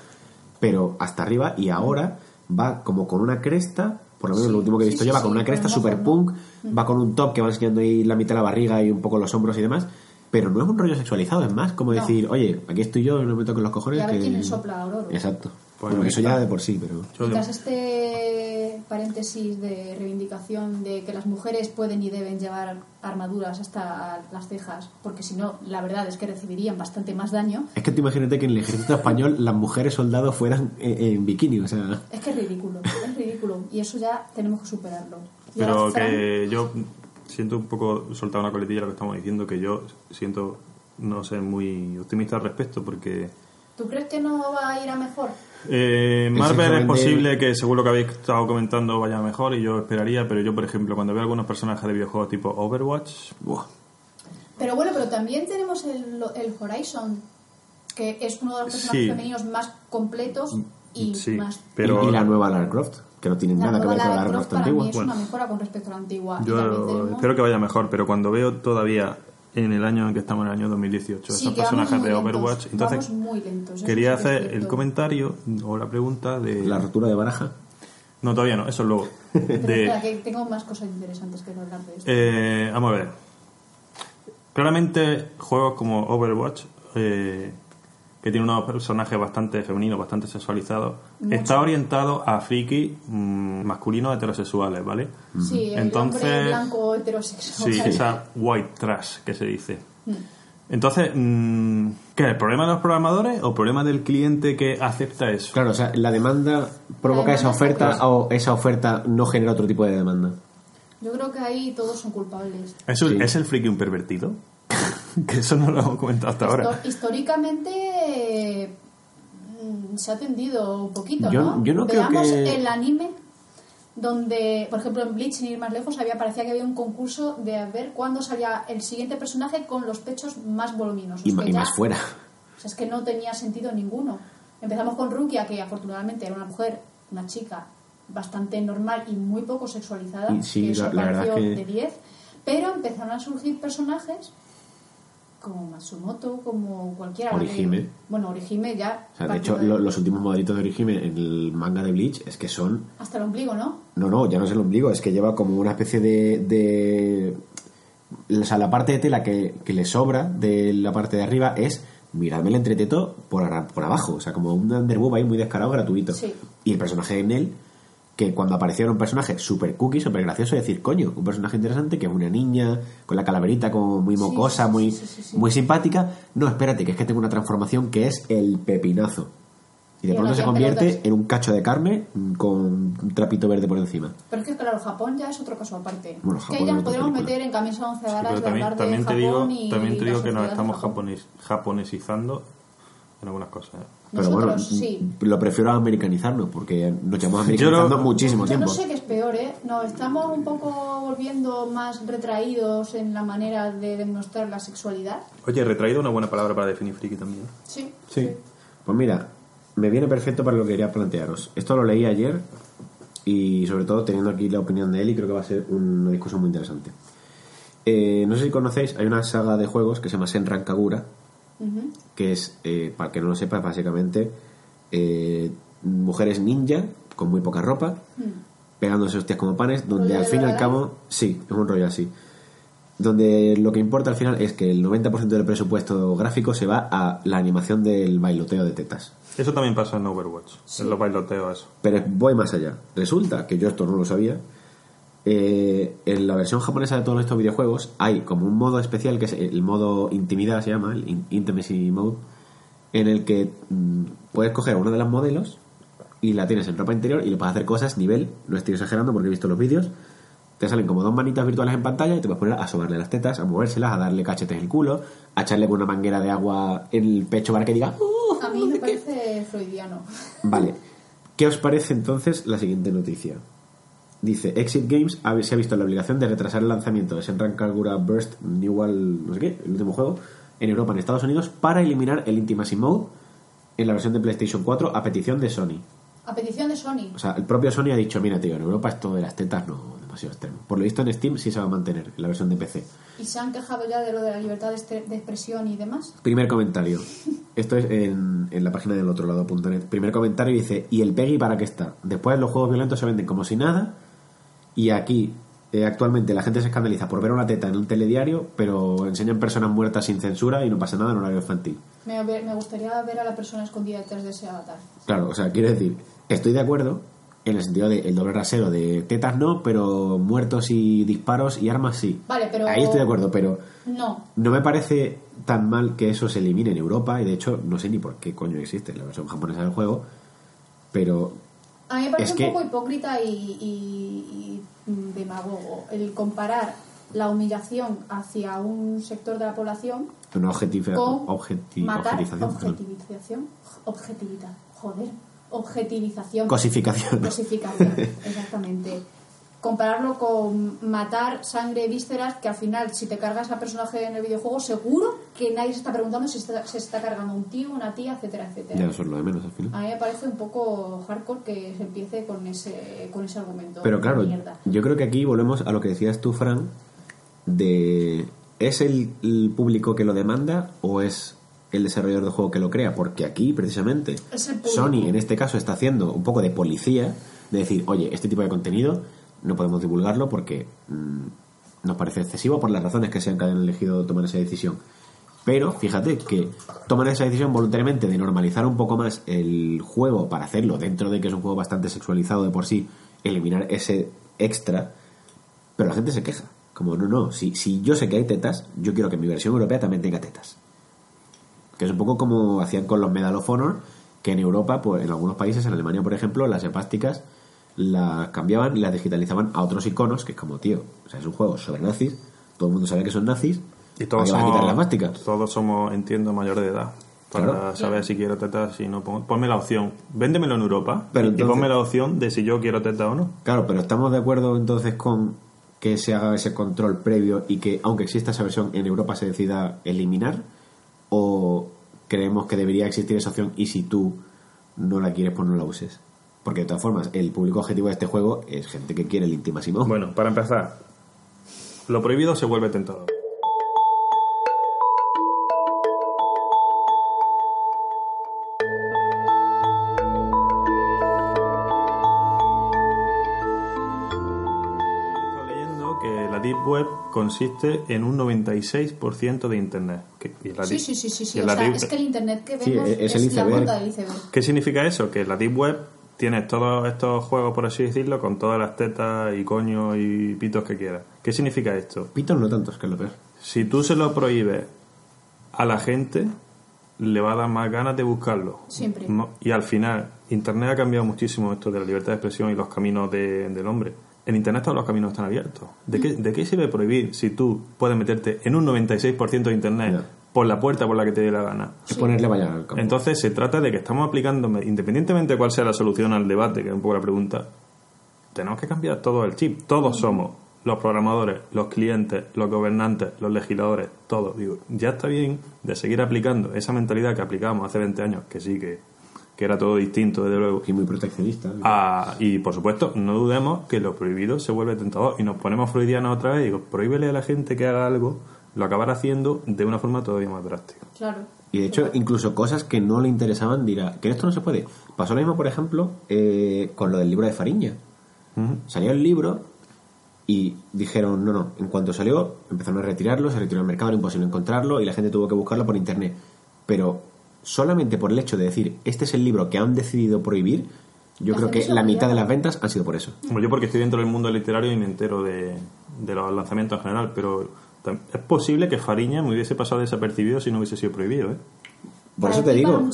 [0.60, 2.18] pero hasta arriba y ahora
[2.50, 5.06] va como con una cresta Por lo menos Sí, lo último que he visto sí,
[5.08, 6.32] lleva sí, con una cresta super punk,
[6.66, 9.00] va con un top que va enseñando ahí la mitad de la barriga y un
[9.00, 9.86] poco los hombros y demás.
[10.30, 12.00] Pero no es un rollo sexualizado, es más como No.
[12.00, 14.00] decir, oye, aquí estoy yo, no me toques los cojones.
[14.00, 14.20] Y a ver que...
[14.20, 15.06] quién le sopla a Aurora.
[15.10, 15.50] Exacto.
[15.78, 17.30] Pues bueno, eso ya de por sí, pero.
[17.30, 24.24] Tras este paréntesis de reivindicación de que las mujeres pueden y deben llevar armaduras hasta
[24.32, 27.92] las cejas, porque si no, la verdad es que recibirían bastante más daño, Es que
[27.92, 31.68] tú imagínate que en el ejército español las mujeres soldados fueran en, en bikini, o
[31.68, 32.02] sea.
[32.10, 33.60] es que es ridículo, es ridículo.
[33.70, 35.18] Y eso ya tenemos que superarlo.
[35.54, 36.72] Y Pero Fran, que yo
[37.28, 40.58] siento un poco soltar una coletilla lo que estamos diciendo, que yo siento
[40.98, 43.30] no ser muy optimista al respecto, porque
[43.78, 45.30] ¿Tú crees que no va a ir a mejor?
[45.68, 49.78] Eh, Marvel es posible que, según lo que habéis estado comentando, vaya mejor y yo
[49.78, 53.64] esperaría, pero yo, por ejemplo, cuando veo algunos personajes de videojuegos tipo Overwatch, buah.
[54.58, 57.20] Pero bueno, pero también tenemos el, el Horizon,
[57.94, 59.08] que es uno de los personajes Sí.
[59.08, 60.56] femeninos más completos
[60.94, 61.60] y Sí, más...
[61.74, 64.08] pero- y, y la nueva Lara Croft, que no tiene La nada que ver con
[64.08, 64.82] la Lara Croft antigua.
[64.84, 65.12] mí es Bueno.
[65.12, 66.40] una mejora con respecto a la antigua.
[66.44, 69.16] Yo tenemos- espero que vaya mejor, pero cuando veo todavía
[69.64, 72.66] en el año en que estamos, en el año 2018, Sí, personajes de lentos, Overwatch,
[72.72, 76.64] entonces vamos muy lentos, quería hacer el comentario o la pregunta de...
[76.64, 77.52] La rotura de baraja.
[78.22, 79.08] No, todavía no, eso es luego.
[79.32, 82.04] Pero De, espera, que tengo más cosas interesantes que hablar de esto.
[82.06, 83.08] Eh, vamos a ver.
[84.52, 86.64] Claramente, juegos como Overwatch,
[86.96, 87.52] eh,
[88.22, 91.34] que tiene unos personajes bastante femeninos, bastante sexualizados, Mucho.
[91.36, 95.08] está orientado a friki mm, masculinos heterosexuales, ¿vale?
[95.40, 97.72] sí, el Entonces- hombre blanco heterosexual.
[97.72, 99.78] Sí, esa white trash que se dice.
[100.06, 100.12] Mm.
[100.70, 102.24] Entonces, mm, ¿qué?
[102.24, 105.52] ¿El problema de los programadores o el problema del cliente que acepta eso?
[105.54, 106.68] Claro, o sea, la demanda
[107.00, 110.32] provoca La esa oferta o esa oferta no genera otro tipo de demanda.
[111.00, 112.74] Yo creo que ahí todos son culpables.
[112.86, 113.16] ¿Es, Sí.
[113.20, 114.32] ¿Es el friki un pervertido?
[115.26, 116.80] que eso no lo hemos comentado hasta ahora.
[116.84, 118.76] Históricamente
[119.62, 121.64] mm, se ha tendido un poquito, Yo- ¿no?
[121.64, 123.10] yo no creo Veamos que- el anime
[123.96, 127.34] donde, por ejemplo, en Bleach, sin ir más lejos, había parecía que había un concurso
[127.34, 131.26] de ver cuándo salía el siguiente personaje con los pechos más voluminosos.
[131.26, 131.96] Y, ya- más fuera.
[132.56, 134.18] O sea, es que no tenía sentido ninguno.
[134.60, 137.66] Empezamos con Rukia, que afortunadamente era una mujer, una chica
[138.08, 140.32] bastante normal y muy poco sexualizada.
[140.32, 141.92] Y sí, que eso la- la verdad pareció que- de 10.
[142.44, 144.30] Pero empezaron a surgir personajes
[145.40, 147.34] como Matsumoto, como cualquiera.
[147.34, 147.78] Orihime.
[147.82, 149.08] que- bueno, Orihime ya.
[149.14, 152.22] O sea, de hecho, lo- los últimos modelitos de Orihime en el manga de Bleach
[152.26, 153.78] es que son Hasta el ombligo, ¿no?
[153.96, 156.38] No, no, ya no es el ombligo, es que lleva como una especie de.
[156.40, 157.36] de
[158.40, 161.54] o sea, la parte de tela que, que le sobra de la parte de arriba
[161.56, 161.84] es
[162.14, 166.14] miradme el entreteto por, por abajo, o sea, como un underboob ahí muy descarado, gratuito.
[166.14, 166.32] Sí.
[166.64, 167.52] Y el personaje en él,
[168.18, 172.00] que cuando apareció era un personaje súper cookie, súper gracioso, decir, coño, un personaje interesante
[172.00, 175.38] que es una niña con la calaverita como muy mocosa, sí, muy, sí, sí, sí.
[175.38, 176.10] muy simpática.
[176.34, 179.28] No, espérate, que es que tengo una transformación que es el pepinazo.
[180.02, 181.04] Y de Y pronto se convierte pelotas.
[181.06, 182.06] en un cacho de carne
[182.36, 184.12] con un trapito verde por encima.
[184.30, 186.18] Pero es que, claro, Japón ya es otro caso aparte.
[186.24, 187.30] Bueno, es Japón que ya nos podríamos película.
[187.36, 189.60] meter en camisa once Sí, varas pero de también, hablar de también te Japón digo,
[189.66, 190.76] y también te digo que nos de estamos
[191.40, 192.42] japonesizando
[193.22, 193.74] en algunas cosas.
[193.74, 193.86] ¿eh?
[194.10, 195.08] Pero Nosotros, bueno, sí.
[195.20, 198.74] lo prefiero americanizarnos porque nos llevamos Yo americanizando lo- muchísimo Yo no tiempo.
[198.74, 199.52] sé qué es peor, ¿eh?
[199.64, 205.20] Nos estamos un poco volviendo más retraídos en la manera de demostrar la sexualidad.
[205.46, 207.42] Oye, retraído una buena palabra para definir friki también.
[207.64, 207.92] Sí.
[208.08, 208.30] Sí.
[208.86, 209.28] Pues mira,
[209.76, 211.50] me viene perfecto para lo que quería plantearos.
[211.54, 212.40] Esto lo leí ayer
[213.26, 215.66] y sobre todo teniendo aquí la opinión de él y creo que va a ser
[215.68, 216.90] una discusión muy interesante.
[217.84, 221.04] Eh, no sé si conocéis, hay una saga de juegos que se llama Senran Kagura,
[222.14, 224.30] Que es, eh, para que no lo sepa, básicamente
[224.92, 225.50] eh,
[225.82, 226.84] mujeres ninja
[227.16, 227.96] con muy poca ropa,
[228.78, 231.86] pegándose hostias como panes, donde ¿Rollo al fin y al cabo, sí, es un rollo
[231.86, 232.08] así.
[232.96, 236.88] Donde lo que importa al final es que el 90% del presupuesto gráfico se va
[236.90, 239.12] a la animación del bailoteo de tetas.
[239.36, 240.82] Eso también pasa en Overwatch, Sí.
[240.82, 241.68] en los bailoteos, eso.
[241.80, 242.76] Pero voy más allá.
[242.96, 244.40] Resulta que yo esto no lo sabía.
[245.30, 249.26] Eh, en la versión japonesa de todos estos videojuegos hay como un modo especial que
[249.26, 252.16] es el modo intimidad, se llama, el in- Intimacy Mode,
[252.94, 255.58] en el que mm, puedes coger a una de las modelos
[256.20, 259.12] y la tienes en ropa interior y le puedes hacer cosas nivel, no estoy exagerando
[259.12, 259.90] porque he visto los vídeos,
[260.58, 263.10] te salen como dos manitas virtuales en pantalla y te puedes poner a sobarle las
[263.10, 265.02] tetas, a movérselas, a darle cachetes en el culo,
[265.34, 268.44] a echarle con una manguera de agua en el pecho para que diga "Uh".
[268.44, 269.98] A mí me parece freudiano.
[270.42, 270.74] Vale.
[271.36, 273.36] ¿Qué os parece entonces la siguiente noticia?
[274.20, 277.52] Dice, Exit Games ha- se ha visto la obligación de retrasar el lanzamiento de Senran
[277.52, 280.18] Kagura Burst Newell, no sé qué, el último juego,
[280.60, 283.06] en Europa, en Estados Unidos, para eliminar el Intimacy Mode
[283.76, 285.80] en la versión de PlayStation 4 a petición de Sony.
[286.26, 287.12] A petición de Sony.
[287.14, 289.66] O sea, el propio Sony ha dicho, mira tío, en Europa esto de las tetas
[289.68, 290.56] no demasiado extremo.
[290.66, 292.82] Por lo visto en Steam sí se va a mantener, en la versión de PC.
[293.20, 296.12] ¿Y se han quejado ya de lo de la libertad de, de expresión y demás?
[296.22, 296.98] Primer comentario.
[297.56, 299.82] Esto es en, en la página del otro lado.net.
[299.84, 301.94] Primer comentario dice, ¿y el PEGI para qué está?
[302.02, 303.94] Después los juegos violentos se venden como si nada
[304.78, 305.32] Y aquí,
[305.72, 309.40] eh, actualmente, la gente se escandaliza por ver una teta en un telediario, pero enseñan
[309.40, 311.76] personas muertas sin censura y no pasa nada en horario infantil.
[312.06, 314.76] Me, me gustaría ver a la persona escondida detrás de ese avatar.
[315.04, 315.96] Claro, o sea, quiero decir,
[316.28, 317.00] estoy de acuerdo
[317.44, 321.96] en el sentido del doble rasero de tetas no, pero muertos y disparos y armas
[321.96, 322.20] sí.
[322.28, 322.68] Vale, pero...
[322.68, 324.26] Ahí estoy de acuerdo, pero No.
[324.36, 327.80] no me parece tan mal que eso se elimine en Europa y de hecho no
[327.80, 330.04] sé ni por qué coño existe la versión japonesa del juego,
[330.92, 331.32] pero
[331.90, 336.74] A mí me parece Es un que- poco hipócrita y, y- y demagogo el comparar
[337.14, 340.50] la humillación hacia un sector de la población una
[340.96, 343.48] con objeti- matar, objetivización, objetivización,
[343.86, 345.08] objetividad, joder,
[345.50, 347.20] objetivización, cosificación.
[347.20, 347.92] cosificación,
[348.24, 349.02] exactamente.
[349.60, 354.22] Compararlo con matar sangre, vísceras, que al final, si te cargas a personaje en el
[354.22, 357.92] videojuego, seguro que nadie se está preguntando si está- se está cargando un tío, una
[357.92, 358.78] tía, etcétera, etcétera.
[358.78, 359.74] Ya eso es lo de menos al final.
[359.74, 363.80] A mí me parece un poco hardcore que se empiece con ese, con ese argumento.
[363.82, 366.68] Pero claro, de yo creo que aquí volvemos a lo que decías tú, Fran,
[367.46, 368.26] de
[368.60, 371.34] ¿es el, el público que lo demanda o es
[371.72, 372.94] el desarrollador del juego que lo crea?
[372.94, 374.16] Porque aquí, precisamente.
[374.64, 377.14] Sony en este caso está haciendo un poco de policía,
[377.50, 379.02] de decir, oye, este tipo de contenido
[379.42, 381.26] no podemos divulgarlo porque mm,
[381.84, 384.78] nos parece excesivo por las razones que sean que hayan elegido tomar esa decisión.
[385.44, 386.50] Pero fíjate que
[386.88, 391.20] toman esa decisión voluntariamente de normalizar un poco más el juego para hacerlo dentro de
[391.20, 392.86] que es un juego bastante sexualizado de por sí,
[393.24, 394.92] eliminar ese extra,
[395.76, 396.44] pero la gente se queja.
[396.74, 399.54] Como, no, no, si, si yo sé que hay tetas, yo quiero que mi versión
[399.54, 400.58] europea también tenga tetas.
[401.78, 403.80] Que es un poco como hacían con los Medal of Honor,
[404.22, 407.22] que en Europa, pues, en algunos países, en Alemania por ejemplo, las hepásticas
[407.78, 411.26] las cambiaban y las digitalizaban a otros iconos, que es como, tío, o sea, es
[411.26, 412.18] un juego sobre nazis,
[412.56, 413.60] todo el mundo sabe que son nazis,
[414.00, 415.12] Y todos ¿para qué vas a quitar la somos, mástica?
[415.24, 416.90] todos somos, entiendo, mayores de edad.
[417.32, 417.76] Para Claro.
[417.76, 419.02] saber si quiero tetas, si no.
[419.04, 419.92] pon- Ponme la opción.
[420.14, 421.08] Véndemelo en Europa.
[421.12, 423.30] Pero y ponme la opción de si yo quiero tetas o no.
[423.44, 425.34] Claro, pero estamos de acuerdo entonces con
[425.78, 429.26] que se haga ese control previo y que, aunque exista esa versión, en Europa se
[429.26, 430.42] decida eliminar,
[431.10, 431.68] o
[432.08, 434.16] creemos que debería existir esa opción y si tú
[434.76, 436.00] no la quieres, pues no la uses.
[436.48, 439.34] Porque de todas formas, el público objetivo de este juego es gente que quiere el
[439.34, 439.84] intimáximo.
[439.84, 440.78] Bueno, para empezar,
[441.88, 443.04] lo prohibido se vuelve tentador.
[454.10, 460.00] Estoy leyendo que la Deep Web consiste en un 96% de Internet.
[460.18, 461.24] Que- y la Sí, sí, sí, sí.
[461.24, 461.38] sí.
[461.38, 463.34] y O la sea, Deep- es que el internet que Sí, vemos es es, el
[463.36, 464.30] la punta del iceberg.
[464.32, 465.10] ¿Qué significa eso?
[465.10, 465.76] Que la Deep Web
[466.18, 470.64] tiene todos estos juegos, por así decirlo, con todas las tetas y coños y pitos
[470.64, 471.02] que quieras.
[471.22, 472.08] ¿Qué significa esto?
[472.12, 473.10] Pitos no tantos, que es lo peor.
[473.40, 474.64] Si tú se lo prohíbes
[475.52, 476.26] a la gente,
[476.98, 478.60] le va a dar más ganas de buscarlo.
[478.68, 479.06] Siempre.
[479.40, 482.68] Y al final, Internet ha cambiado muchísimo esto de la libertad de expresión y los
[482.68, 483.94] caminos de- del hombre.
[484.26, 485.68] En Internet todos los caminos están abiertos.
[485.86, 490.04] ¿De qué, ¿De qué sirve prohibir si tú puedes meterte en un 96% de Internet.
[490.38, 491.72] Por la puerta por la que te dé la gana?
[491.88, 492.78] Es ponerle al campo.
[492.78, 496.62] Entonces se trata de que estamos aplicando, independientemente de cuál sea la solución al debate,
[496.62, 497.48] que es un poco la pregunta,
[498.32, 499.62] tenemos que cambiar todo el chip.
[499.66, 504.36] Todos somos los programadores, los clientes, los gobernantes, los legisladores, todos.
[504.36, 508.38] Digo, ya está bien de seguir aplicando esa mentalidad que aplicábamos hace 20 años, que
[508.38, 508.78] sí, que,
[509.34, 510.62] que era todo distinto, desde luego.
[510.68, 511.52] Y muy proteccionista.
[511.64, 515.16] Ah, y por supuesto, no dudemos que lo prohibido se vuelve tentador.
[515.18, 518.20] Y nos ponemos freudianos otra vez y digo, prohíbele a la gente que haga algo,
[518.54, 520.86] lo acabará haciendo de una forma todavía más drástica.
[520.96, 521.18] Claro.
[521.52, 524.66] Y de hecho, incluso cosas que no le interesaban dirá que esto no se puede.
[524.96, 527.74] Pasó lo mismo, por ejemplo, eh, con lo del libro de Fariña.
[528.68, 529.40] Salió el libro
[530.28, 533.96] y dijeron, no, no, en cuanto salió, empezaron a retirarlo, se retiró al mercado, era
[533.96, 536.14] imposible encontrarlo y la gente tuvo que buscarlo por internet.
[536.66, 537.02] Pero
[537.42, 540.66] solamente por el hecho de decir, este es el libro que han decidido prohibir,
[541.18, 543.12] yo La creo que la mitad de las ventas han sido por eso.
[543.26, 545.56] Como yo porque estoy dentro del mundo literario y me entero de,
[545.98, 547.50] de los lanzamientos en general, pero
[547.92, 551.36] es posible que Fariña me hubiese pasado desapercibido si no hubiese sido prohibido, ¿eh?
[552.18, 552.88] Por Para eso te digo,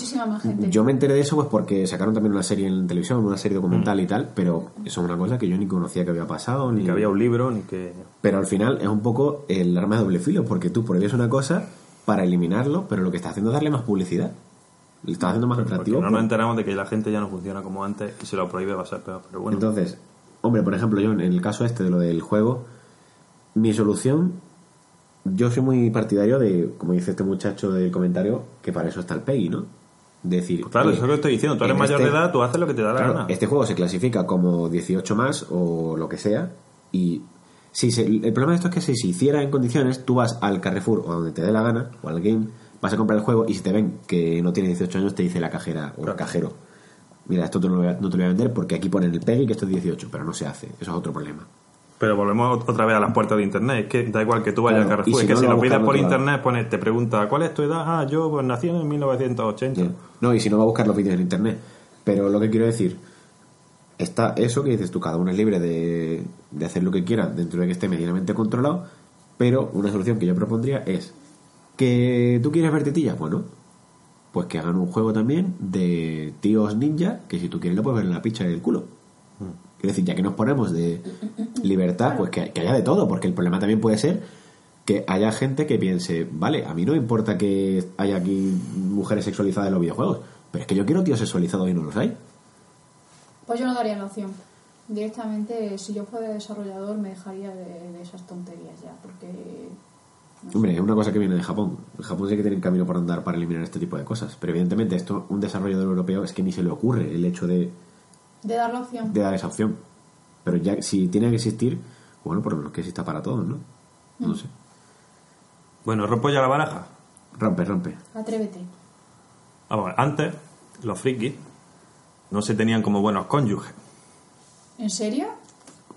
[0.68, 3.56] yo me enteré de eso pues porque sacaron también una serie en televisión, una serie
[3.56, 6.70] documental y tal, pero eso es una cosa que yo ni conocía que había pasado,
[6.70, 7.94] ni Ni que había un libro, ni que...
[8.20, 11.30] Pero al final es un poco el arma de doble filo, porque tú prohíbes una
[11.30, 11.64] cosa
[12.04, 14.32] para eliminarlo, pero lo que estás haciendo es darle más publicidad.
[15.04, 16.02] Le estás haciendo más Porque atractivo.
[16.02, 18.46] no nos enteramos de que la gente ya no funciona como antes y si lo
[18.50, 19.22] prohíbe va a ser peor.
[19.30, 19.96] Pero bueno, Entonces,
[20.42, 22.64] hombre, por ejemplo, yo en el caso este de lo del juego,
[23.54, 24.32] mi solución,
[25.24, 29.14] yo soy muy partidario de, como dice este muchacho del comentario, que para eso está
[29.14, 29.66] el PEGI, ¿no?
[30.22, 31.58] Decir, Pues claro, eso es lo que estoy diciendo.
[31.58, 33.26] Tú eres mayor este- de edad, tú haces lo que te da la Claro, gana.
[33.28, 36.50] este juego se clasifica como 18 más o lo que sea
[36.92, 37.22] y
[37.72, 40.38] si se- el problema de esto es que si se hiciera en condiciones tú vas
[40.40, 42.46] al Carrefour o donde te dé la gana o al game
[42.80, 45.22] vas a comprar el juego y si te ven que no tiene 18 años te
[45.24, 46.52] dice la cajera o el cajero
[47.26, 49.46] mira esto te lo no te lo voy a vender porque aquí ponen el PEGI
[49.46, 51.46] que esto es 18 pero no se hace eso es otro problema
[51.98, 53.84] Pero volvemos otra vez a las puertas de internet.
[53.84, 55.14] Es que da igual que tú vayas Claro, a Carrefour.
[55.14, 57.54] y si es que no, si lo pides por internet, pone, te pregunta, ¿cuál es
[57.54, 57.82] tu edad?
[57.86, 59.80] Ah, yo pues nací en 1980.
[59.80, 59.94] Bien.
[60.20, 61.58] No, y si no va a buscar los vídeos en internet.
[62.02, 62.98] Pero lo que quiero decir,
[63.96, 67.26] está eso que dices tú, cada uno es libre de, de hacer lo que quiera
[67.28, 68.84] dentro de que esté medianamente controlado,
[69.38, 71.14] pero una solución que yo propondría es
[71.76, 73.42] que tú quieres ver tetillas, bueno,
[74.32, 77.98] pues que hagan un juego también de tíos ninja, que si tú quieres lo puedes
[77.98, 78.84] ver en la picha del culo.
[79.84, 81.02] Quiero decir, ya que nos ponemos de
[81.62, 84.22] libertad, pues que, que haya de todo, porque el problema también puede ser
[84.86, 89.26] que haya gente que piense, vale, a mí no me importa que haya aquí mujeres
[89.26, 90.20] sexualizadas en los videojuegos,
[90.50, 92.16] pero es que yo quiero tíos sexualizados y no los hay.
[93.46, 94.32] Pues yo no daría la opción.
[94.88, 99.68] Directamente, si yo fuera desarrollador, me dejaría de, de esas tonterías ya, porque...
[100.54, 101.76] Hombre, es una cosa que viene de Japón.
[101.98, 104.34] En Japón sí que tienen camino por andar para eliminar este tipo de cosas.
[104.40, 107.70] Pero evidentemente, esto, un desarrollador europeo es que ni se le ocurre el hecho de,
[108.44, 109.12] De dar la opción.
[109.12, 109.76] de dar esa opción.
[110.44, 111.80] Pero ya, si tiene que existir,
[112.22, 113.58] bueno, por lo menos que exista para todos, ¿no?
[114.20, 114.46] No sé.
[115.84, 116.86] Bueno, rompo ya la baraja.
[117.38, 117.96] Rompe, rompe.
[118.14, 118.60] Atrévete.
[119.68, 120.34] Vamos, a ver, antes,
[120.82, 121.34] los frikis
[122.30, 123.72] no se tenían como buenos cónyuges.
[124.78, 125.26] ¿En serio?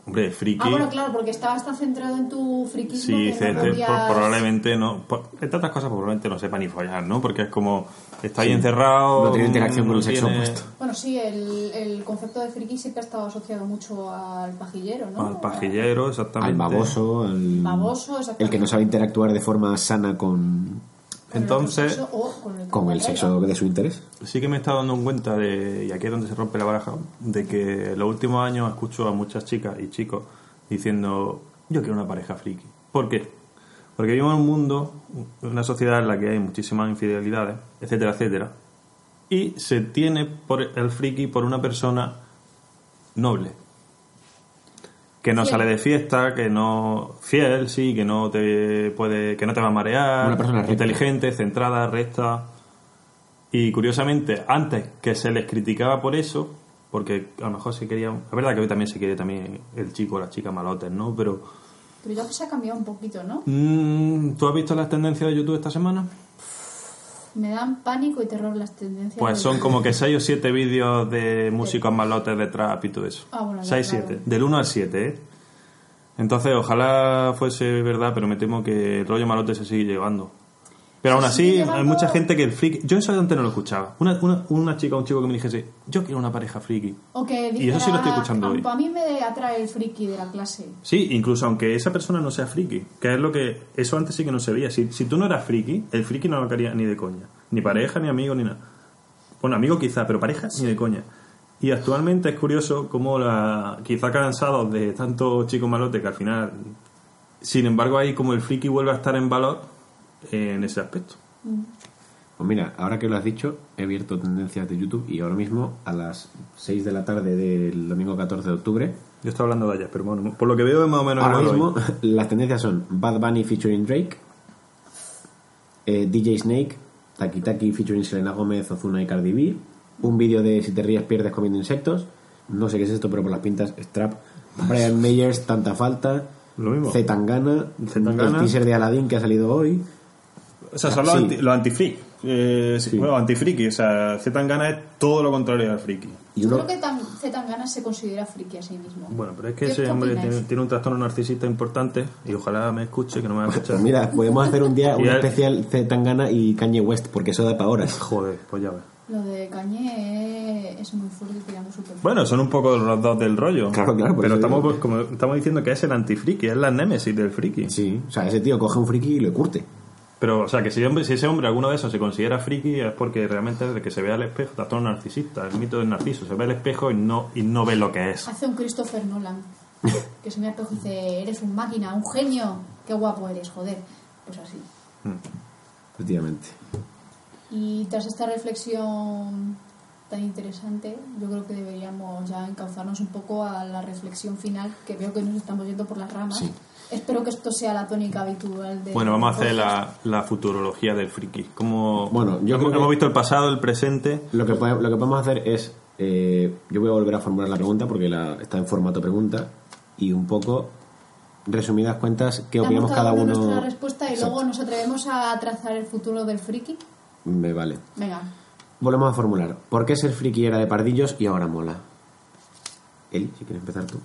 [0.08, 0.62] Hombre, friki.
[0.64, 3.70] Ah, bueno, claro, porque estabas tan centrado en tu friquismo Sí, que ce- no ce-
[3.72, 5.00] podías- por- probablemente no.
[5.06, 7.22] por- entre otras cosas, probablemente no sepa ni follar, ¿no?
[7.22, 7.86] Porque es como.
[8.24, 9.26] Está ahí encerrado.
[9.26, 10.62] No tiene interacción con el sexo tiene- opuesto.
[10.80, 15.28] Bueno, sí, el, el concepto de friki siempre ha estado asociado mucho al pajillero, ¿no?
[15.28, 16.52] Al pajillero, exactamente.
[16.54, 17.60] Al baboso, al.
[17.62, 18.44] Baboso, exactamente.
[18.46, 20.97] El que no sabe interactuar de forma sana con, el
[21.34, 24.02] Entonces- o con el, con el sexo de su interés.
[24.24, 26.66] Sí que me he estado dando cuenta de, y aquí es donde se rompe la
[26.66, 30.24] baraja, de que en los últimos años escucho a muchas chicas y chicos
[30.70, 32.66] diciendo, yo quiero una pareja friki.
[32.92, 33.30] ¿Por qué?
[33.96, 34.94] Porque vivimos en un mundo,
[35.42, 38.52] en una sociedad en la que hay muchísimas infidelidades, etcétera, etcétera,
[39.30, 42.22] y se tiene por el friki por una persona
[43.16, 43.52] noble.
[45.22, 45.52] Que no Fiel.
[45.52, 49.68] sale de fiesta, que no fiel, sí, que no te puede, que no te va
[49.68, 50.72] a marear, Una persona recta.
[50.74, 52.46] inteligente, centrada, recta.
[53.52, 56.54] Y curiosamente, antes que se les criticaba por eso,
[56.92, 59.92] porque a lo mejor se quería, es verdad que hoy también se quiere también el
[59.94, 61.14] chico o la chica malotes, ¿no?
[61.16, 61.42] Pero
[62.04, 63.42] Pero ya se ha cambiado un poquito, ¿no?
[63.46, 66.06] mm, ¿tú has visto las tendencias de YouTube esta semana?
[67.38, 69.20] Me dan pánico y terror las tendencias.
[69.20, 73.06] Pues son como que 6 o 7 vídeos de músicos malotes de trap y todo
[73.06, 73.26] eso.
[73.32, 74.06] Ah, bueno, ya, 6, claro.
[74.08, 74.24] 7.
[74.26, 75.20] Del 1 al 7, ¿eh?
[76.18, 80.32] Entonces, ojalá fuese verdad, pero me temo que el rollo malote se sigue llevando.
[81.08, 82.82] Pero aún así, hay mucha gente que el friki...
[82.84, 83.96] Yo eso antes no lo escuchaba.
[84.00, 86.94] Una, una, una chica o un chico que me dijese, yo quiero una pareja friki.
[87.14, 88.62] O que Y eso sí lo estoy escuchando hoy.
[88.66, 90.68] A mí me atrae el friki de la clase.
[90.82, 93.58] Sí, incluso aunque esa persona no sea friki, que es lo que...
[93.78, 94.70] Eso antes sí que no se veía.
[94.70, 97.30] Si, si tú no eras friki, el friki no lo quería ni de coña.
[97.52, 98.58] Ni pareja, ni amigo, ni nada.
[99.42, 101.04] Bueno, amigo quizá, pero pareja ni de coña.
[101.62, 106.52] Y actualmente es curioso cómo la, quizá cansados de tanto chico malote que al final...
[107.40, 109.77] Sin embargo, ahí como el friki vuelve a estar en valor
[110.32, 111.16] en ese aspecto.
[112.38, 115.74] Pues mira, ahora que lo has dicho, he abierto tendencias de YouTube y ahora mismo
[115.86, 118.94] a las 6 de la tarde del domingo 14 de octubre,
[119.24, 121.24] Yo estaba hablando de ayer, pero bueno, por lo que veo es más o menos
[121.24, 121.46] ahora hoy.
[121.46, 124.18] mismo las tendencias son Bad Bunny featuring Drake,
[125.88, 126.76] eh, DJ Snake,
[127.18, 129.56] Taki Taki featuring Selena Gómez, Ozuna y Cardi B,
[130.04, 132.06] un vídeo de Si te ríes pierdes comiendo insectos,
[132.50, 134.14] no sé qué es esto, pero por las pintas, Strap,
[134.70, 136.26] Brian Meyers, Tanta Falta,
[136.58, 136.92] Lo mismo.
[136.92, 138.28] Zetangana, Zetangana.
[138.30, 139.82] el teaser de Aladdin que ha salido hoy,
[140.74, 141.24] O sea, son los, Sí.
[141.24, 141.96] anti, los anti-freak.
[142.24, 142.98] Eh, sí.
[142.98, 143.68] Bueno, anti-friki.
[143.68, 146.10] O sea, Zetangana es todo lo contrario al friki.
[146.36, 149.08] Yo creo que tan, Zetangana se considera friki a sí mismo.
[149.12, 152.72] Bueno, pero es que ¿Qué- ese hombre tiene, tiene un trastorno narcisista importante y ojalá
[152.72, 153.76] me escuche, que no me va a escuchar.
[153.76, 157.56] Pues mira, podemos hacer un día un especial Zetangana y Kanye West, porque eso da
[157.58, 157.98] para horas.
[158.00, 158.82] Joder, pues ya ves.
[159.10, 162.02] Lo de Cañé es muy fuerte tirando súper fuerte.
[162.04, 163.72] Bueno, son un poco los dos del rollo.
[163.72, 164.70] Claro, claro, Pero estamos, digo.
[164.72, 167.70] pues, como estamos diciendo que es el anti-friki, es la némesis del friki.
[167.70, 169.64] Sí, o sea, ese tío coge un friki y lo curte.
[170.20, 172.80] Pero, o sea, que si, hombre, si ese hombre alguno de esos se considera friki
[172.80, 176.26] es porque realmente desde que se ve al espejo, trastorno narcisista, el mito del narciso,
[176.26, 178.28] se ve al espejo y no, y no ve lo que es.
[178.28, 179.44] Hace un Christopher Nolan.
[180.24, 182.58] que se me espejo y dice, eres un máquina, un genio.
[182.88, 183.78] Qué guapo eres, joder.
[184.26, 184.58] Pues así.
[185.94, 186.48] Efectivamente.
[187.52, 189.56] Y tras esta reflexión
[190.10, 194.96] tan interesante, yo creo que deberíamos ya encauzarnos un poco a la reflexión final, que
[194.96, 196.40] veo que nos estamos yendo por las ramas.
[196.40, 196.52] Sí.
[196.90, 200.94] Espero que esto sea la tónica habitual de Bueno, vamos a hacer la, la futurología
[200.94, 201.44] del friki.
[201.54, 204.22] Como, Bueno, yo hemos, creo que- hemos visto el pasado, el presente.
[204.32, 205.74] Lo que, pode- lo que podemos hacer es.
[205.98, 209.48] eh, yo voy a volver a formular la pregunta porque la, está en formato pregunta.
[209.98, 210.70] Y un poco,
[211.48, 213.34] resumidas cuentas, ¿qué Damos opinamos cada uno?
[213.34, 214.30] nuestra respuesta y Exacto.
[214.36, 216.78] luego nos atrevemos a trazar el futuro del friki.
[217.26, 217.78] Me vale.
[217.96, 218.22] Venga,
[218.80, 219.58] Volvemos a formular.
[219.70, 221.78] ¿Por qué ser friki era de pardillos y ahora mola?
[223.12, 223.98] Eli, si quieres empezar tú.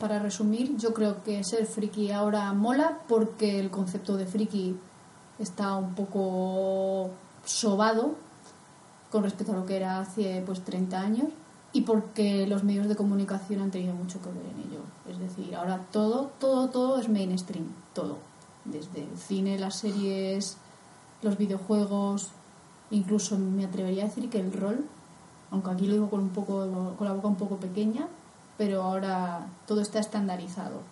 [0.00, 4.74] Para resumir, yo creo que ser friki ahora mola porque el concepto de friki
[5.38, 7.10] está un poco
[7.44, 8.14] sobado
[9.12, 11.28] con respecto a lo que era hace pues 30 años
[11.72, 14.80] y porque los medios de comunicación han tenido mucho que ver en ello.
[15.08, 18.18] Es decir, ahora todo, todo, todo es mainstream, todo.
[18.64, 20.56] Desde el cine, las series,
[21.22, 22.30] los videojuegos,
[22.90, 24.86] incluso me atrevería a decir que el rol,
[25.50, 28.08] aunque aquí lo digo con un poco con la boca un poco pequeña,
[28.60, 30.82] pero ahora todo está estandarizado.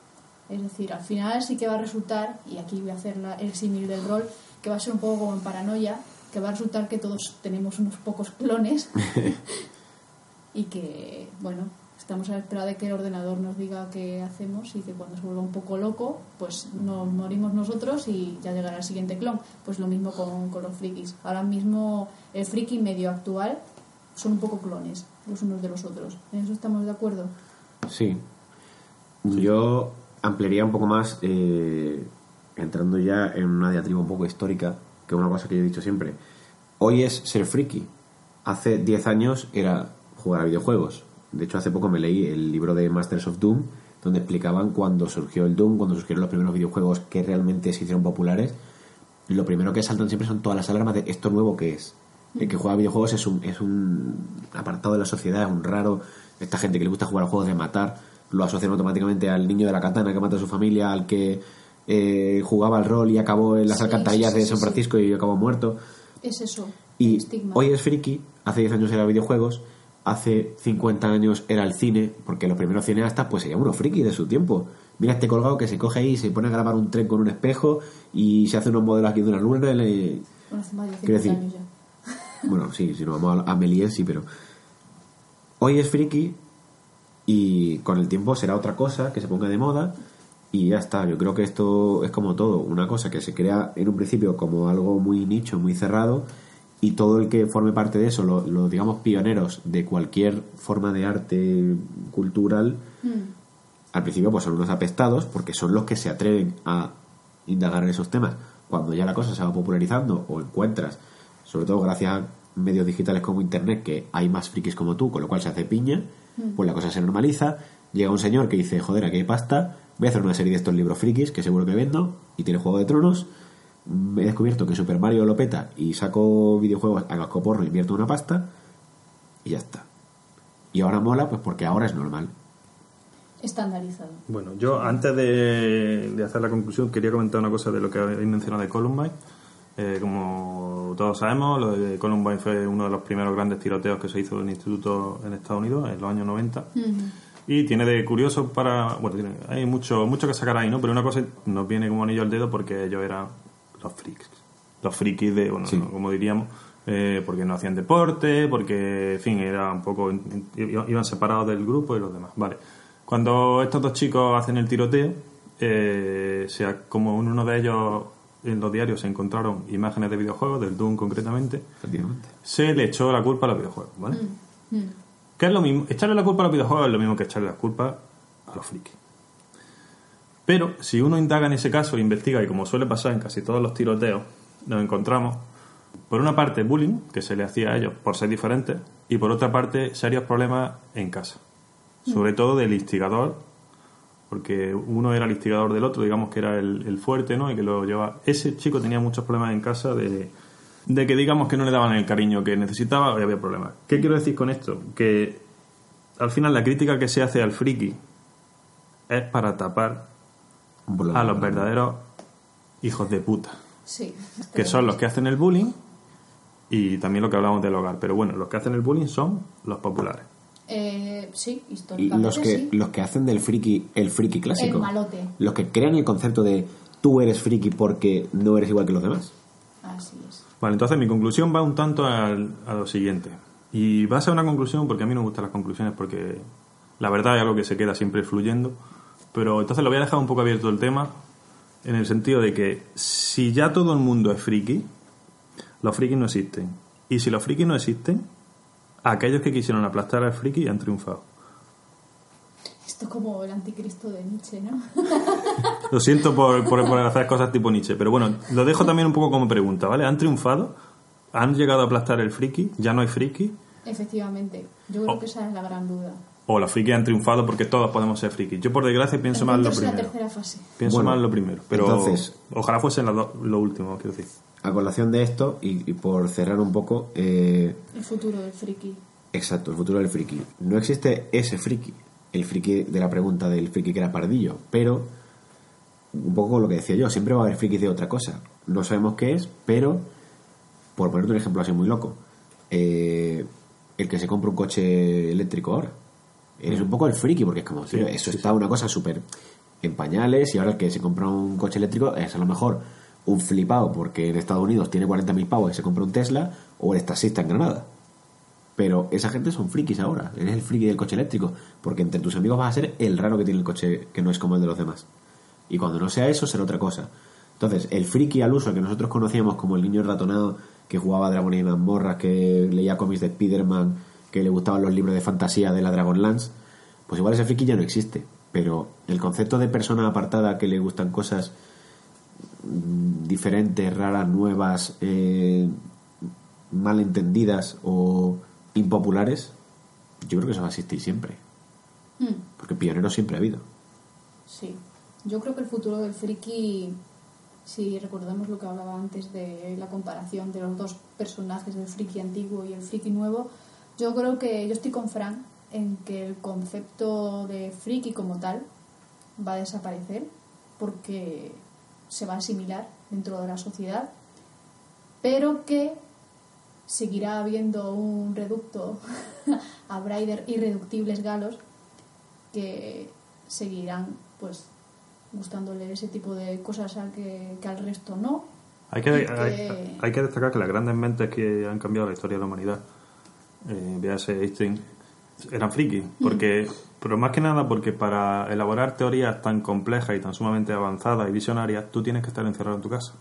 [0.48, 3.34] Es decir, al final sí que va a resultar, y aquí voy a hacer la-
[3.34, 4.24] el símil del rol,
[4.62, 5.98] que va a ser un poco como en paranoia,
[6.32, 8.88] que va a resultar que todos tenemos unos pocos clones
[10.54, 11.64] y que, bueno,
[11.98, 15.16] estamos a la espera de que el ordenador nos diga qué hacemos y que cuando
[15.16, 19.40] se vuelva un poco loco, pues nos morimos nosotros y ya llegará el siguiente clon.
[19.66, 21.14] Pues lo mismo con, con los frikis.
[21.22, 23.58] Ahora mismo el friki medio actual
[24.16, 26.16] son un poco clones los unos de los otros.
[26.32, 27.26] ¿En eso estamos de acuerdo?
[27.88, 28.16] Sí.
[29.24, 32.02] Yo ampliaría un poco más, eh,
[32.56, 34.76] entrando ya en una diatriba un poco histórica,
[35.06, 36.14] que es una cosa que yo he dicho siempre.
[36.78, 37.86] Hoy es ser friki.
[38.44, 41.04] Hace 10 años era jugar a videojuegos.
[41.32, 43.62] De hecho, hace poco me leí el libro de Masters of Doom,
[44.02, 48.02] donde explicaban cuando surgió el Doom, cuando surgieron los primeros videojuegos que realmente se hicieron
[48.02, 48.54] populares.
[49.28, 51.94] Lo primero que saltan siempre son todas las alarmas de esto nuevo que es.
[52.38, 54.16] El que juega a videojuegos es un, es un
[54.54, 56.00] apartado de la sociedad, es un raro.
[56.41, 57.97] Esta gente que le gusta jugar a juegos de matar,
[58.30, 61.41] lo asocian automáticamente al niño de la katana que mata a su familia, al que
[61.86, 64.59] eh, jugaba al rol y acabó en las Sí, alcantarillas sí, sí, de San.
[64.59, 65.76] Francisco y acabó muerto.
[66.22, 66.68] Es eso.
[66.99, 69.62] Y el hoy es friki, hace 10 años era videojuegos,
[70.05, 74.12] hace 50 años era el cine, porque los primeros cineastas pues serían unos friki de
[74.12, 74.66] su tiempo.
[74.99, 77.20] Mira este colgado que se coge ahí y se pone a grabar un tren con
[77.20, 77.78] un espejo
[78.12, 79.70] y se hace unos modelos aquí de una luna.
[79.70, 82.49] y le- Bueno, hace más de Quiero 50 decir- años ya.
[82.49, 84.22] Bueno, sí, si nos vamos a, a Méliès, sí, pero...
[85.61, 86.34] Hoy es friki
[87.26, 89.94] y con el tiempo será otra cosa que se ponga de moda
[90.52, 91.06] y ya está.
[91.06, 94.36] Yo creo que esto es como todo, una cosa que se crea en un principio
[94.36, 96.24] como algo muy nicho, muy cerrado
[96.80, 100.92] y todo el que forme parte de eso, los lo, digamos pioneros de cualquier forma
[100.92, 101.74] de arte
[102.12, 102.76] cultural,
[103.92, 106.90] al principio pues son unos apestados porque son los que se atreven a
[107.48, 108.36] indagar en esos temas.
[108.68, 110.98] Cuando ya la cosa se va popularizando o encuentras,
[111.44, 112.26] sobre todo gracias a
[112.59, 115.64] medios digitales como internet, que hay más frikis como tú, con lo cual se hace
[115.64, 116.02] piña,
[116.56, 117.59] pues la cosa se normaliza.
[117.92, 120.56] Llega un señor que dice, joder, aquí hay pasta, voy a hacer una serie de
[120.59, 123.26] estos libros frikis que seguro que vendo y tiene Juego de Tronos.
[123.86, 128.06] Mm, He descubierto que Super Mario lo peta y saco videojuegos a cascoporro, invierto una
[128.06, 128.50] pasta
[129.44, 129.84] y ya está.
[130.72, 132.28] Y ahora mola, pues porque ahora es normal.
[133.42, 134.11] Estandarizado.
[134.26, 137.98] Bueno, yo antes de, de hacer la conclusión quería comentar una cosa de lo que
[137.98, 139.12] habéis mencionado de Columbine.
[139.80, 144.08] Eh, como todos sabemos, lo de Columbine fue uno de los primeros grandes tiroteos que
[144.08, 146.64] se hizo en el instituto en Estados Unidos en los años 90.
[147.46, 148.94] Y tiene de curioso para...
[149.00, 150.80] Bueno, tiene- hay mucho, mucho que sacar ahí, ¿no?
[150.80, 153.28] Pero una cosa nos viene como anillo al dedo porque ellos eran
[153.82, 154.28] los freaks.
[154.82, 155.76] Los frikis de, bueno, Sí.
[155.78, 156.48] no, como diríamos,
[156.86, 160.10] eh, porque no hacían deporte, porque, en fin, era un poco...
[160.56, 162.32] Iban separados del grupo y los demás.
[162.36, 162.56] Vale.
[163.04, 165.12] Cuando estos dos chicos hacen el tiroteo,
[165.60, 168.02] eh, sea, como uno de ellos
[168.45, 171.62] en los diarios se encontraron imágenes de videojuegos, del Doom concretamente,
[172.43, 174.18] se le echó la culpa a los videojuegos, ¿vale?
[175.36, 177.49] Que es lo mismo, echarle la culpa a los videojuegos es lo mismo que echarle
[177.49, 177.99] la culpa
[178.47, 178.95] a los frikis.
[180.45, 183.43] Pero si uno indaga en ese caso e investiga, y como suele pasar en casi
[183.43, 184.22] todos los tiroteos,
[184.66, 185.36] nos encontramos,
[186.09, 188.78] por una parte, bullying, que se le hacía a ellos por ser diferentes,
[189.11, 191.39] y por otra parte, serios problemas en casa.
[192.05, 193.36] Sobre todo del instigador,
[194.28, 197.50] porque uno era el instigador del otro, digamos que era el, el fuerte, ¿no?
[197.50, 198.18] Y que lo llevaba.
[198.26, 200.30] Ese chico tenía muchos problemas en casa de,
[200.86, 203.72] de que, digamos, que no le daban el cariño que necesitaba y había problemas.
[203.86, 204.80] ¿Qué quiero decir con esto?
[204.94, 205.40] Que
[206.18, 207.94] al final la crítica que se hace al friki
[209.08, 210.06] es para tapar
[211.14, 211.94] a los verdaderos
[212.82, 213.50] hijos de puta,
[213.84, 214.14] Sí.
[214.54, 215.72] que son los que hacen el bullying
[216.70, 217.98] y también lo que hablamos del hogar.
[217.98, 220.24] Pero bueno, los que hacen el bullying son los populares.
[220.68, 222.68] Eh, sí, históricamente los que sí.
[222.72, 225.18] los que hacen del friki el friki clásico El malote.
[225.38, 226.66] los que crean el concepto de
[227.00, 229.32] tú eres friki porque no eres igual que los demás
[229.82, 230.44] Así es.
[230.60, 233.30] Vale, entonces mi conclusión va un tanto al- a lo siguiente.
[233.72, 236.38] Y va a ser una conclusión porque a mí no me gustan las conclusiones porque
[236.98, 238.72] la verdad es algo que se queda siempre fluyendo.
[239.32, 241.08] Pero entonces lo voy a dejar un poco abierto el tema
[241.84, 244.84] en el sentido de que si ya todo el mundo es friki,
[245.82, 246.68] los frikis no existen.
[247.08, 248.22] Y si los frikis no existen,
[249.05, 251.22] aquellos que quisieron aplastar al friki han triunfado.
[252.86, 254.80] Esto es como el anticristo de Nietzsche, ¿no?
[255.92, 259.12] Lo siento por, por, por hacer cosas tipo Nietzsche, pero bueno, lo dejo también un
[259.12, 260.05] poco como pregunta, ¿vale?
[260.05, 260.74] ¿Han triunfado?
[261.32, 262.72] ¿Han llegado a aplastar el friki?
[262.78, 263.53] ¿Ya no hay friki?
[263.84, 264.66] Efectivamente.
[264.88, 265.18] Yo creo Oh.
[265.18, 266.12] que esa es la gran duda.
[266.51, 268.59] o los frikis han triunfado porque todos podemos ser frikis.
[268.61, 270.09] Yo por desgracia pienso más lo Entonces, la primero.
[270.11, 270.59] tercera fase.
[270.78, 274.30] Pienso Bueno, más lo primero, pero entonces- ojalá fuesen do- lo último, quiero decir.
[274.62, 278.94] A colación de esto, y, y por cerrar un poco, eh, El futuro del friki.
[279.32, 280.40] exacto, el futuro del friki.
[280.61, 281.94] No existe ese friki,
[282.32, 285.02] el friki de la pregunta del friki que era pardillo, pero
[286.12, 288.40] un poco lo que decía yo, siempre va a haber frikis de otra cosa.
[288.66, 290.00] No sabemos qué es, pero
[290.96, 292.14] por ponerte un ejemplo así muy loco,
[292.70, 293.44] eh,
[293.96, 295.92] el que se compra un coche eléctrico ahora.
[296.61, 299.20] Eres un poco el friki, porque es como, tío, eso está una cosa súper
[299.82, 302.80] en pañales y ahora el que se compra un coche eléctrico es a lo mejor
[303.28, 306.94] un flipado porque en Estados Unidos tiene 40.000 pavos y se compra un Tesla o
[306.94, 307.84] eres taxista en Granada.
[308.74, 310.32] Pero esa gente son frikis ahora.
[310.36, 311.52] Eres el friki del coche eléctrico.
[311.82, 314.30] Porque entre tus amigos vas a ser el raro que tiene el coche que no
[314.30, 315.04] es como el de los demás.
[315.68, 317.08] Y cuando no sea eso, será otra cosa.
[317.54, 320.58] Entonces, el friki al uso que nosotros conocíamos como el niño ratonado
[320.88, 323.96] que jugaba Dragon y mazmorras, que leía cómics de Spider-Man,
[324.30, 326.50] que le gustaban los libros de fantasía de la Dragonlance,
[327.06, 328.24] pues igual ese friki ya no existe.
[328.52, 331.52] Pero el concepto de persona apartada que le gustan cosas
[333.26, 335.68] diferentes, raras, nuevas, eh,
[336.72, 338.36] malentendidas o
[338.74, 339.52] impopulares,
[340.28, 341.36] yo creo que eso va a existir siempre.
[342.18, 343.58] Hmm, Porque pioneros siempre ha habido.
[344.46, 344.74] sí.
[345.24, 346.94] Yo creo que el futuro del friki,
[347.64, 352.20] si recordamos lo que hablaba antes de la comparación de los dos personajes, el friki
[352.20, 353.50] antiguo y el friki nuevo,
[353.98, 358.62] yo creo que yo estoy con Fran en que el concepto de friki como tal
[359.46, 360.24] va a desaparecer
[360.78, 361.52] porque
[362.09, 364.11] se va a asimilar dentro de la sociedad,
[365.22, 365.92] pero que
[366.86, 368.98] seguirá habiendo un reducto,
[369.88, 371.59] habrá irre- irreductibles galos
[372.52, 373.11] que
[373.46, 374.64] seguirán pues
[375.32, 378.44] gustándole ese tipo de cosas al que, que al resto no.
[378.90, 382.14] Hay que, hay, que- hay que destacar que las grandes mentes que han cambiado la
[382.14, 382.80] historia de la humanidad,
[383.68, 384.80] eh, Einstein,
[385.52, 386.04] eran frikis.
[386.22, 386.66] Porque,
[387.01, 391.32] pero más que nada porque para elaborar teorías tan complejas y tan sumamente avanzadas y
[391.32, 393.14] visionarias, tú tienes que estar encerrado en tu casa.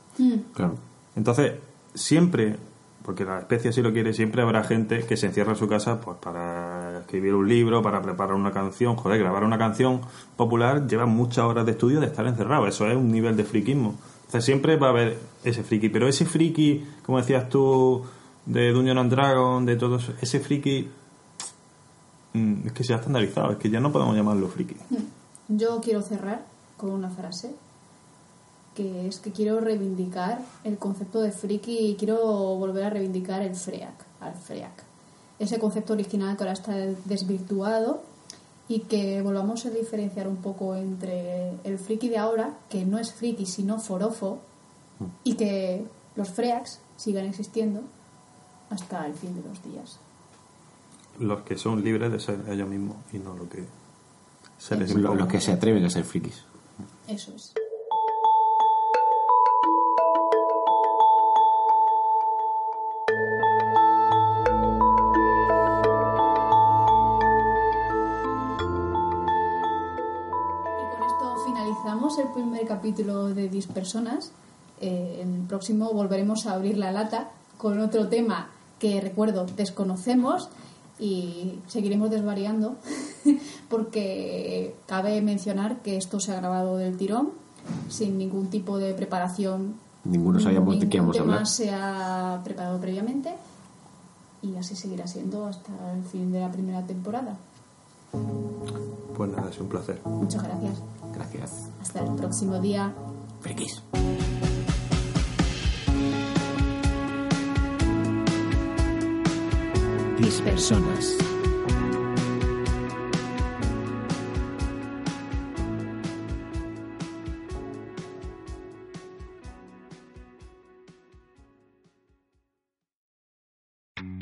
[0.54, 0.76] Claro.
[1.16, 1.54] Entonces,
[1.94, 2.56] siempre,
[3.04, 6.02] porque la especie así lo quiere, siempre habrá gente que se encierra en su casa
[6.02, 8.96] pues para escribir un libro, para preparar una canción.
[8.96, 10.02] Joder, grabar una canción
[10.36, 12.68] popular lleva muchas horas de estudio de estar encerrado.
[12.68, 13.96] Eso es un nivel de friquismo.
[14.26, 15.90] Entonces, siempre va a haber ese friki.
[15.90, 18.04] Pero ese friki, como decías tú,
[18.46, 20.88] de Dungeon and Dragon, de todo eso, ese friki mm,
[22.66, 23.52] es que se ha estandarizado.
[23.52, 24.76] Es que ya no podemos llamarlo friki.
[25.48, 26.46] Yo quiero cerrar
[26.78, 27.56] con una frase
[28.76, 32.18] que es que quiero reivindicar el concepto de friki y quiero
[32.58, 34.84] volver a reivindicar el freak, al freak.
[35.40, 36.76] Ese concepto original que ahora está
[37.06, 38.04] desvirtuado
[38.68, 43.14] y que volvamos a diferenciar un poco entre el friki de ahora, que no es
[43.14, 44.40] friki sino forofo,
[45.24, 45.86] y que
[46.16, 47.82] los freaks sigan existiendo
[48.70, 50.00] hasta el fin de los días.
[51.20, 53.64] Los que son libres de ser ellos mismos y no lo que
[54.60, 56.44] se les Lo- los que se atreven a ser frikis.
[57.08, 57.54] Eso es.
[70.80, 74.32] Y con esto finalizamos el primer capítulo de Dispersonas.
[74.80, 78.50] Eh, en el próximo volveremos a abrir la lata con otro tema
[78.80, 80.50] que recuerdo desconocemos
[81.00, 82.76] y seguiremos desvariando
[83.70, 87.32] porque cabe mencionar que esto se ha grabado del tirón
[87.90, 89.76] sin ningún tipo de preparación.
[90.04, 91.48] Ninguno sabíamos de qué íbamos a hablar.
[91.48, 93.36] se ha preparado previamente
[94.42, 97.38] y así seguirá siendo hasta el fin de la primera temporada.
[99.16, 100.00] Pues nada, es un placer.
[100.06, 100.82] Muchas gracias.
[101.14, 101.70] Gracias.
[101.82, 102.94] Hasta el próximo día.
[103.42, 103.82] Frikis.
[110.28, 111.37] Dispersonas.